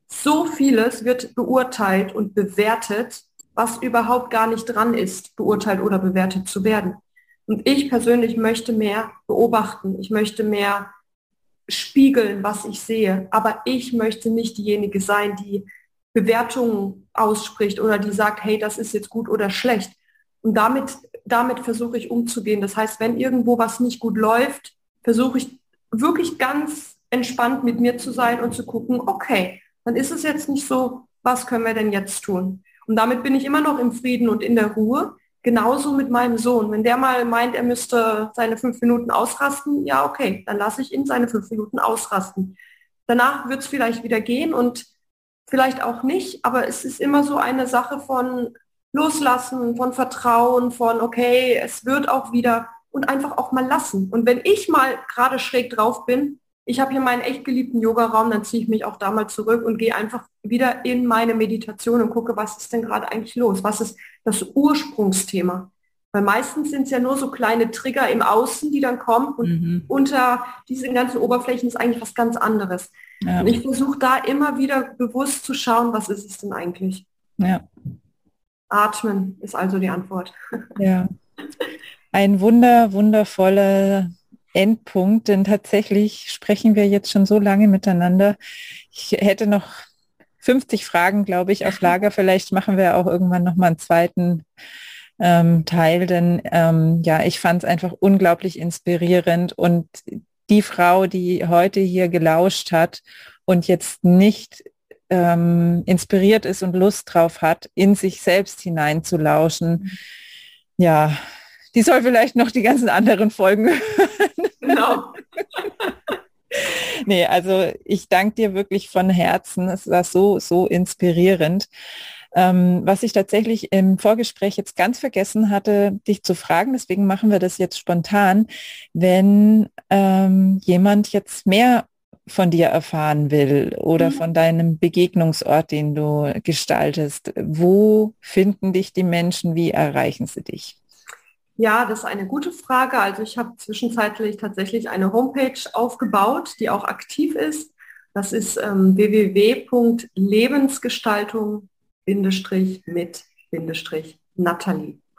so 0.07 0.45
vieles 0.45 1.03
wird 1.03 1.35
beurteilt 1.35 2.13
und 2.13 2.33
bewertet, 2.33 3.23
was 3.53 3.77
überhaupt 3.77 4.29
gar 4.29 4.47
nicht 4.47 4.65
dran 4.65 4.93
ist, 4.93 5.35
beurteilt 5.35 5.81
oder 5.81 5.99
bewertet 5.99 6.47
zu 6.47 6.63
werden. 6.63 6.95
Und 7.45 7.67
ich 7.67 7.89
persönlich 7.89 8.37
möchte 8.37 8.71
mehr 8.71 9.11
beobachten. 9.27 9.99
Ich 9.99 10.09
möchte 10.09 10.43
mehr 10.43 10.91
spiegeln, 11.67 12.43
was 12.43 12.65
ich 12.65 12.79
sehe. 12.79 13.27
Aber 13.31 13.61
ich 13.65 13.93
möchte 13.93 14.29
nicht 14.29 14.57
diejenige 14.57 15.01
sein, 15.01 15.35
die 15.35 15.65
Bewertungen 16.13 17.07
ausspricht 17.13 17.79
oder 17.79 17.97
die 17.97 18.11
sagt, 18.11 18.43
hey, 18.43 18.57
das 18.57 18.77
ist 18.77 18.93
jetzt 18.93 19.09
gut 19.09 19.29
oder 19.29 19.49
schlecht. 19.49 19.91
Und 20.41 20.55
damit 20.55 20.97
damit 21.25 21.59
versuche 21.59 21.97
ich 21.97 22.11
umzugehen. 22.11 22.61
Das 22.61 22.75
heißt, 22.75 22.99
wenn 22.99 23.17
irgendwo 23.17 23.57
was 23.57 23.79
nicht 23.79 23.99
gut 23.99 24.17
läuft, 24.17 24.73
versuche 25.03 25.37
ich 25.37 25.59
wirklich 25.91 26.37
ganz 26.37 26.97
entspannt 27.09 27.63
mit 27.63 27.79
mir 27.79 27.97
zu 27.97 28.11
sein 28.11 28.41
und 28.41 28.53
zu 28.53 28.65
gucken, 28.65 29.01
okay, 29.01 29.61
dann 29.83 29.95
ist 29.95 30.11
es 30.11 30.23
jetzt 30.23 30.49
nicht 30.49 30.67
so, 30.67 31.07
was 31.23 31.45
können 31.45 31.65
wir 31.65 31.73
denn 31.73 31.91
jetzt 31.91 32.21
tun? 32.21 32.63
Und 32.87 32.95
damit 32.95 33.23
bin 33.23 33.35
ich 33.35 33.45
immer 33.45 33.61
noch 33.61 33.79
im 33.79 33.91
Frieden 33.91 34.29
und 34.29 34.41
in 34.41 34.55
der 34.55 34.73
Ruhe. 34.73 35.15
Genauso 35.43 35.93
mit 35.93 36.11
meinem 36.11 36.37
Sohn. 36.37 36.71
Wenn 36.71 36.83
der 36.83 36.97
mal 36.97 37.25
meint, 37.25 37.55
er 37.55 37.63
müsste 37.63 38.31
seine 38.35 38.57
fünf 38.57 38.79
Minuten 38.81 39.09
ausrasten, 39.09 39.85
ja, 39.87 40.05
okay, 40.05 40.43
dann 40.45 40.57
lasse 40.57 40.81
ich 40.83 40.93
ihn 40.93 41.05
seine 41.05 41.27
fünf 41.27 41.49
Minuten 41.49 41.79
ausrasten. 41.79 42.57
Danach 43.07 43.49
wird 43.49 43.61
es 43.61 43.67
vielleicht 43.67 44.03
wieder 44.03 44.21
gehen 44.21 44.53
und 44.53 44.85
vielleicht 45.49 45.83
auch 45.83 46.03
nicht, 46.03 46.45
aber 46.45 46.67
es 46.67 46.85
ist 46.85 47.01
immer 47.01 47.23
so 47.23 47.37
eine 47.37 47.65
Sache 47.67 47.99
von 47.99 48.55
Loslassen, 48.93 49.77
von 49.77 49.93
Vertrauen, 49.93 50.71
von 50.71 51.01
okay, 51.01 51.59
es 51.61 51.85
wird 51.85 52.09
auch 52.09 52.31
wieder 52.31 52.69
und 52.91 53.09
einfach 53.09 53.37
auch 53.37 53.51
mal 53.51 53.65
lassen. 53.65 54.09
Und 54.11 54.25
wenn 54.25 54.41
ich 54.43 54.67
mal 54.67 54.95
gerade 55.13 55.39
schräg 55.39 55.69
drauf 55.69 56.05
bin, 56.05 56.39
ich 56.65 56.79
habe 56.79 56.91
hier 56.91 57.01
meinen 57.01 57.21
echt 57.21 57.43
geliebten 57.43 57.81
Yogaraum, 57.81 58.29
dann 58.29 58.43
ziehe 58.43 58.63
ich 58.63 58.69
mich 58.69 58.85
auch 58.85 58.97
da 58.97 59.11
mal 59.11 59.27
zurück 59.27 59.65
und 59.65 59.77
gehe 59.77 59.95
einfach 59.95 60.25
wieder 60.43 60.85
in 60.85 61.05
meine 61.05 61.33
Meditation 61.33 62.01
und 62.01 62.11
gucke, 62.11 62.35
was 62.35 62.57
ist 62.57 62.71
denn 62.71 62.83
gerade 62.83 63.11
eigentlich 63.11 63.35
los? 63.35 63.63
Was 63.63 63.81
ist 63.81 63.97
das 64.23 64.43
Ursprungsthema? 64.53 65.71
Weil 66.13 66.21
meistens 66.23 66.71
sind 66.71 66.83
es 66.83 66.91
ja 66.91 66.99
nur 66.99 67.17
so 67.17 67.31
kleine 67.31 67.71
Trigger 67.71 68.09
im 68.09 68.21
Außen, 68.21 68.71
die 68.71 68.81
dann 68.81 68.99
kommen 68.99 69.33
und 69.35 69.49
mhm. 69.49 69.83
unter 69.87 70.43
diesen 70.67 70.93
ganzen 70.93 71.17
Oberflächen 71.19 71.69
ist 71.69 71.77
eigentlich 71.77 72.01
was 72.01 72.13
ganz 72.13 72.35
anderes. 72.35 72.91
Ja. 73.23 73.39
Und 73.39 73.47
ich 73.47 73.61
versuche 73.61 73.97
da 73.97 74.17
immer 74.17 74.57
wieder 74.57 74.93
bewusst 74.97 75.45
zu 75.45 75.53
schauen, 75.53 75.93
was 75.93 76.09
ist 76.09 76.29
es 76.29 76.37
denn 76.37 76.51
eigentlich? 76.51 77.05
Ja. 77.37 77.61
Atmen 78.71 79.37
ist 79.41 79.55
also 79.55 79.79
die 79.79 79.89
Antwort. 79.89 80.33
Ja. 80.79 81.07
Ein 82.11 82.39
wunder, 82.39 82.91
wundervoller 82.93 84.09
Endpunkt, 84.53 85.27
denn 85.27 85.43
tatsächlich 85.43 86.31
sprechen 86.31 86.75
wir 86.75 86.87
jetzt 86.87 87.11
schon 87.11 87.25
so 87.25 87.39
lange 87.39 87.67
miteinander. 87.67 88.35
Ich 88.91 89.11
hätte 89.11 89.47
noch 89.47 89.67
50 90.39 90.85
Fragen, 90.85 91.25
glaube 91.25 91.51
ich, 91.51 91.65
auf 91.65 91.79
Lager. 91.81 92.11
Vielleicht 92.11 92.51
machen 92.51 92.77
wir 92.77 92.97
auch 92.97 93.07
irgendwann 93.07 93.43
noch 93.43 93.55
mal 93.55 93.67
einen 93.67 93.79
zweiten 93.79 94.43
ähm, 95.19 95.65
Teil, 95.65 96.07
denn 96.07 96.41
ähm, 96.51 97.01
ja, 97.03 97.23
ich 97.23 97.39
fand 97.39 97.63
es 97.63 97.69
einfach 97.69 97.91
unglaublich 97.91 98.57
inspirierend 98.57 99.53
und 99.53 99.87
die 100.49 100.61
Frau, 100.61 101.07
die 101.07 101.47
heute 101.47 101.79
hier 101.79 102.09
gelauscht 102.09 102.71
hat 102.71 103.01
und 103.45 103.67
jetzt 103.67 104.03
nicht 104.03 104.63
ähm, 105.11 105.83
inspiriert 105.85 106.45
ist 106.45 106.63
und 106.63 106.75
Lust 106.75 107.13
drauf 107.13 107.41
hat, 107.41 107.69
in 107.75 107.95
sich 107.95 108.21
selbst 108.21 108.61
hineinzulauschen, 108.61 109.91
ja, 110.77 111.15
die 111.75 111.83
soll 111.83 112.01
vielleicht 112.01 112.35
noch 112.35 112.49
die 112.49 112.63
ganzen 112.63 112.89
anderen 112.89 113.29
Folgen 113.29 113.67
hören. 113.67 114.49
Genau. 114.59 115.13
nee, 117.05 117.25
also 117.25 117.71
ich 117.85 118.09
danke 118.09 118.35
dir 118.35 118.53
wirklich 118.53 118.89
von 118.89 119.09
Herzen. 119.09 119.69
Es 119.69 119.87
war 119.87 120.03
so, 120.03 120.39
so 120.39 120.65
inspirierend. 120.65 121.67
Ähm, 122.33 122.81
was 122.85 123.03
ich 123.03 123.11
tatsächlich 123.11 123.73
im 123.73 123.97
Vorgespräch 123.97 124.55
jetzt 124.55 124.77
ganz 124.77 124.99
vergessen 124.99 125.49
hatte, 125.49 125.99
dich 126.07 126.23
zu 126.23 126.33
fragen, 126.33 126.71
deswegen 126.71 127.05
machen 127.05 127.29
wir 127.29 127.39
das 127.39 127.57
jetzt 127.57 127.77
spontan, 127.77 128.47
wenn 128.93 129.67
ähm, 129.89 130.61
jemand 130.63 131.11
jetzt 131.11 131.45
mehr 131.45 131.85
von 132.31 132.49
dir 132.49 132.67
erfahren 132.67 133.29
will 133.29 133.75
oder 133.77 134.09
mhm. 134.09 134.13
von 134.13 134.33
deinem 134.33 134.79
Begegnungsort, 134.79 135.69
den 135.71 135.93
du 135.95 136.33
gestaltest, 136.43 137.33
wo 137.35 138.13
finden 138.19 138.73
dich 138.73 138.93
die 138.93 139.03
Menschen, 139.03 139.53
wie 139.55 139.71
erreichen 139.71 140.25
sie 140.25 140.43
dich? 140.43 140.77
Ja, 141.57 141.85
das 141.85 141.99
ist 141.99 142.05
eine 142.05 142.25
gute 142.25 142.51
Frage. 142.51 142.97
Also 142.97 143.21
ich 143.21 143.37
habe 143.37 143.55
zwischenzeitlich 143.57 144.37
tatsächlich 144.37 144.89
eine 144.89 145.13
Homepage 145.13 145.59
aufgebaut, 145.73 146.55
die 146.59 146.71
auch 146.71 146.85
aktiv 146.85 147.35
ist. 147.35 147.71
Das 148.13 148.33
ist 148.33 148.57
ähm, 148.57 148.97
www.lebensgestaltung 148.97 151.69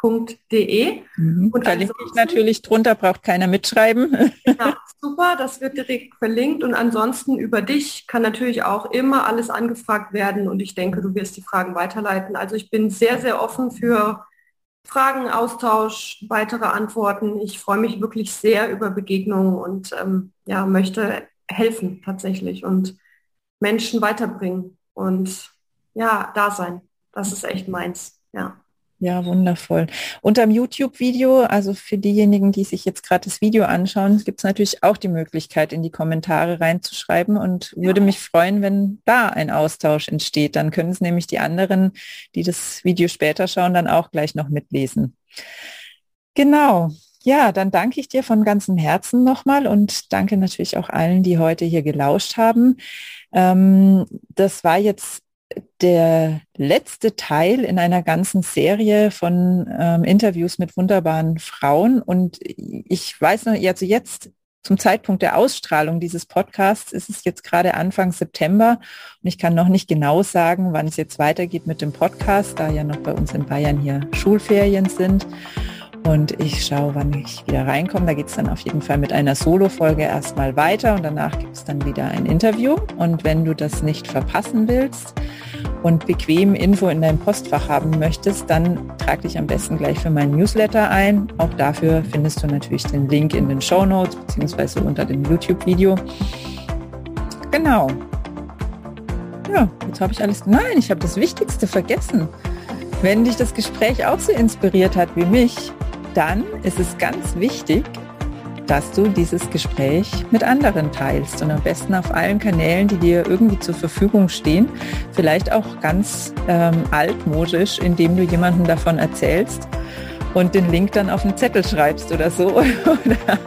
Natalie.de. 0.03 1.03
Mhm. 1.17 1.51
Und 1.53 1.65
verlinke 1.65 1.95
ich 2.07 2.15
natürlich 2.15 2.63
drunter, 2.63 2.95
braucht 2.95 3.23
keiner 3.23 3.47
mitschreiben. 3.47 4.33
Ja, 4.45 4.77
super, 5.01 5.37
das 5.37 5.61
wird 5.61 5.77
direkt 5.77 6.15
verlinkt. 6.17 6.63
Und 6.63 6.75
ansonsten 6.75 7.39
über 7.39 7.63
dich 7.63 8.07
kann 8.07 8.23
natürlich 8.23 8.63
auch 8.65 8.91
immer 8.91 9.27
alles 9.27 9.51
angefragt 9.51 10.13
werden 10.13 10.49
und 10.49 10.61
ich 10.61 10.75
denke, 10.75 11.01
du 11.01 11.15
wirst 11.15 11.37
die 11.37 11.43
Fragen 11.43 11.75
weiterleiten. 11.75 12.37
Also 12.37 12.55
ich 12.55 12.71
bin 12.71 12.91
sehr, 12.91 13.21
sehr 13.21 13.43
offen 13.43 13.71
für 13.71 14.25
Fragen, 14.85 15.29
Austausch, 15.29 16.25
weitere 16.29 16.67
Antworten. 16.67 17.41
Ich 17.41 17.59
freue 17.59 17.79
mich 17.79 18.01
wirklich 18.01 18.33
sehr 18.33 18.71
über 18.71 18.91
Begegnungen 18.91 19.57
und 19.57 19.93
ähm, 20.01 20.33
ja, 20.47 20.67
möchte 20.67 21.29
helfen 21.49 22.03
tatsächlich 22.05 22.65
und 22.65 22.97
Menschen 23.61 24.01
weiterbringen 24.01 24.77
und 24.95 25.51
ja, 25.95 26.33
da 26.35 26.51
sein. 26.51 26.83
Das 27.13 27.33
ist 27.33 27.45
echt 27.45 27.69
meins. 27.69 28.21
Ja. 28.33 28.62
Ja, 29.05 29.25
wundervoll. 29.25 29.89
Unterm 30.21 30.53
YouTube-Video, 30.53 31.41
also 31.41 31.75
für 31.75 31.99
diejenigen, 31.99 32.53
die 32.53 32.63
sich 32.63 32.85
jetzt 32.85 33.03
gerade 33.03 33.25
das 33.25 33.41
Video 33.41 33.65
anschauen, 33.65 34.23
gibt 34.23 34.39
es 34.39 34.45
natürlich 34.45 34.85
auch 34.85 34.97
die 34.97 35.09
Möglichkeit, 35.09 35.73
in 35.73 35.83
die 35.83 35.91
Kommentare 35.91 36.61
reinzuschreiben 36.61 37.37
und 37.37 37.75
ja. 37.75 37.83
würde 37.83 38.01
mich 38.01 38.21
freuen, 38.21 38.63
wenn 38.63 39.03
da 39.05 39.27
ein 39.27 39.51
Austausch 39.51 40.07
entsteht. 40.07 40.55
Dann 40.55 40.71
können 40.71 40.91
es 40.91 41.01
nämlich 41.01 41.27
die 41.27 41.41
anderen, 41.41 41.95
die 42.37 42.45
das 42.45 42.85
Video 42.85 43.09
später 43.09 43.49
schauen, 43.49 43.75
dann 43.75 43.89
auch 43.89 44.13
gleich 44.13 44.37
noch 44.37 44.49
mitlesen. 44.49 45.17
Genau. 46.35 46.91
Ja, 47.25 47.51
dann 47.51 47.73
danke 47.73 47.99
ich 47.99 48.07
dir 48.07 48.23
von 48.23 48.45
ganzem 48.45 48.77
Herzen 48.77 49.25
nochmal 49.25 49.67
und 49.67 50.13
danke 50.13 50.37
natürlich 50.37 50.77
auch 50.77 50.89
allen, 50.89 51.25
die 51.25 51.39
heute 51.39 51.65
hier 51.65 51.83
gelauscht 51.83 52.37
haben. 52.37 52.77
Ähm, 53.33 54.07
das 54.29 54.63
war 54.63 54.79
jetzt 54.79 55.25
der 55.81 56.41
letzte 56.57 57.17
Teil 57.17 57.65
in 57.65 57.79
einer 57.79 58.03
ganzen 58.03 58.43
Serie 58.43 59.11
von 59.11 59.69
ähm, 59.79 60.05
Interviews 60.05 60.59
mit 60.59 60.77
wunderbaren 60.77 61.39
Frauen. 61.39 62.03
Und 62.03 62.39
ich 62.43 63.21
weiß 63.21 63.47
noch, 63.47 63.55
also 63.55 63.85
jetzt 63.85 64.31
zum 64.63 64.79
Zeitpunkt 64.79 65.23
der 65.23 65.37
Ausstrahlung 65.37 65.99
dieses 65.99 66.25
Podcasts 66.25 66.93
ist 66.93 67.11
es 67.11 67.25
jetzt 67.25 67.43
gerade 67.43 67.75
Anfang 67.75 68.13
September 68.13 68.79
und 69.21 69.29
ich 69.29 69.37
kann 69.37 69.57
noch 69.57 69.67
nicht 69.67 69.89
genau 69.89 70.23
sagen, 70.23 70.73
wann 70.73 70.87
es 70.87 70.97
jetzt 70.97 71.19
weitergeht 71.19 71.67
mit 71.67 71.81
dem 71.81 71.93
Podcast, 71.93 72.61
da 72.61 72.71
ja 72.71 72.85
noch 72.85 72.99
bei 72.99 73.13
uns 73.13 73.33
in 73.33 73.45
Bayern 73.45 73.81
hier 73.81 74.07
Schulferien 74.13 74.89
sind. 74.89 75.27
Und 76.05 76.41
ich 76.41 76.67
schaue, 76.67 76.95
wann 76.95 77.13
ich 77.15 77.47
wieder 77.47 77.67
reinkomme. 77.67 78.07
Da 78.07 78.15
geht 78.15 78.27
es 78.27 78.35
dann 78.35 78.49
auf 78.49 78.61
jeden 78.61 78.83
Fall 78.83 78.99
mit 78.99 79.13
einer 79.13 79.35
Solo-Folge 79.35 80.03
erstmal 80.03 80.57
weiter 80.57 80.97
und 80.97 81.05
danach 81.05 81.39
gibt 81.39 81.55
es 81.55 81.65
dann 81.65 81.85
wieder 81.85 82.05
ein 82.07 82.27
Interview. 82.27 82.77
Und 82.99 83.23
wenn 83.25 83.45
du 83.45 83.55
das 83.55 83.83
nicht 83.83 84.09
verpassen 84.09 84.67
willst 84.67 85.15
und 85.83 86.07
bequem 86.07 86.55
Info 86.55 86.89
in 86.89 87.03
deinem 87.03 87.19
Postfach 87.19 87.69
haben 87.69 87.91
möchtest, 87.99 88.51
dann 88.51 88.91
trag 88.99 89.23
dich 89.23 89.39
am 89.39 89.47
besten 89.47 89.79
gleich 89.79 89.99
für 89.99 90.11
meinen 90.11 90.37
Newsletter 90.37 90.91
ein. 90.91 91.29
Auch 91.39 91.53
dafür 91.55 92.03
findest 92.11 92.43
du 92.43 92.49
natürlich 92.49 92.85
den 92.85 93.09
Link 93.09 93.35
in 93.35 93.49
den 93.49 93.61
Show 93.61 93.87
Notes 93.87 94.17
beziehungsweise 94.17 94.81
unter 94.81 95.05
dem 95.05 95.25
YouTube-Video. 95.25 95.95
Genau. 97.53 97.87
Ja, 99.53 99.69
jetzt 99.87 100.01
habe 100.01 100.13
ich 100.13 100.23
alles. 100.23 100.47
Nein, 100.47 100.79
ich 100.79 100.91
habe 100.91 101.01
das 101.01 101.17
Wichtigste 101.17 101.67
vergessen. 101.67 102.29
Wenn 103.03 103.25
dich 103.25 103.37
das 103.37 103.55
Gespräch 103.55 104.05
auch 104.07 104.19
so 104.19 104.33
inspiriert 104.33 104.97
hat 104.97 105.09
wie 105.17 105.25
mich, 105.25 105.73
dann 106.15 106.45
ist 106.63 106.79
es 106.79 106.97
ganz 106.99 107.37
wichtig, 107.37 107.85
dass 108.67 108.91
du 108.93 109.09
dieses 109.09 109.51
Gespräch 109.51 110.11
mit 110.31 110.45
anderen 110.45 110.91
teilst 110.93 111.43
und 111.43 111.51
am 111.51 111.61
besten 111.61 111.95
auf 111.95 112.15
allen 112.15 112.39
Kanälen, 112.39 112.89
die 112.89 112.97
dir 112.97 113.27
irgendwie 113.27 113.59
zur 113.59 113.75
Verfügung 113.75 114.29
stehen. 114.29 114.69
Vielleicht 115.13 115.53
auch 115.53 115.81
ganz 115.81 116.33
ähm, 116.49 116.85
altmodisch, 116.91 117.79
indem 117.79 118.17
du 118.17 118.23
jemandem 118.23 118.67
davon 118.67 118.99
erzählst 118.99 119.69
und 120.35 120.55
den 120.55 120.71
Link 120.71 120.93
dann 120.93 121.11
auf 121.11 121.25
einen 121.25 121.37
Zettel 121.37 121.65
schreibst 121.65 122.13
oder 122.13 122.31
so 122.31 122.49
oder 122.57 123.39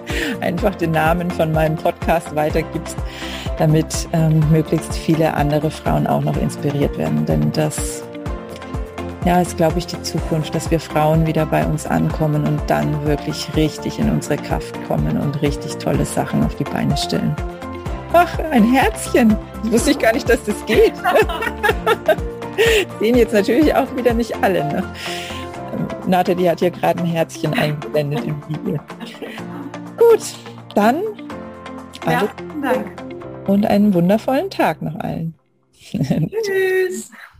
einfach 0.42 0.76
den 0.76 0.92
Namen 0.92 1.32
von 1.32 1.52
meinem 1.52 1.76
Podcast 1.76 2.36
weitergibst, 2.36 2.98
damit 3.58 4.08
ähm, 4.14 4.44
möglichst 4.52 4.96
viele 4.96 5.34
andere 5.34 5.72
Frauen 5.72 6.08
auch 6.08 6.22
noch 6.22 6.38
inspiriert 6.38 6.98
werden. 6.98 7.26
Denn 7.26 7.52
das 7.52 8.04
ja, 9.26 9.42
ist, 9.42 9.58
glaube 9.58 9.80
ich, 9.80 9.88
die 9.88 10.02
Zukunft, 10.04 10.54
dass 10.54 10.70
wir 10.70 10.80
Frauen 10.80 11.26
wieder 11.26 11.48
bei 11.48 11.66
uns 11.66 11.88
ankommen 11.88 12.46
und 12.46 12.62
dann 12.68 13.06
wirklich 13.06 13.48
richtig 13.56 13.98
in 13.98 14.12
unsere 14.12 14.38
Kraft 14.38 14.76
kommen 14.88 15.20
und 15.20 15.42
richtig 15.42 15.78
tolle 15.78 16.06
Sachen 16.06 16.44
auf 16.44 16.56
die 16.56 16.64
Beine 16.64 16.96
stellen. 16.96 17.36
Ach, 18.14 18.38
ein 18.52 18.72
Herzchen. 18.72 19.36
Das 19.64 19.72
wusste 19.72 19.92
ich 19.92 20.00
gar 20.00 20.14
nicht, 20.14 20.30
dass 20.30 20.44
das 20.44 20.64
geht. 20.66 20.94
Sehen 23.00 23.18
jetzt 23.18 23.34
natürlich 23.34 23.74
auch 23.74 23.94
wieder 23.96 24.14
nicht 24.14 24.36
alle. 24.42 24.64
Ne? 24.64 24.84
Nathalie 26.08 26.52
hat 26.52 26.60
hier 26.60 26.72
gerade 26.72 27.00
ein 27.00 27.06
Herzchen 27.06 27.54
eingeblendet 27.54 28.26
im 28.26 28.42
Video. 28.48 28.80
Gut, 29.98 30.22
dann 30.76 31.02
ja, 32.08 32.28
Dank. 32.62 33.04
und 33.48 33.66
einen 33.66 33.94
wundervollen 33.94 34.52
Tag 34.52 34.82
noch 34.82 34.96
allen. 35.00 35.34
Tschüss. 35.82 37.12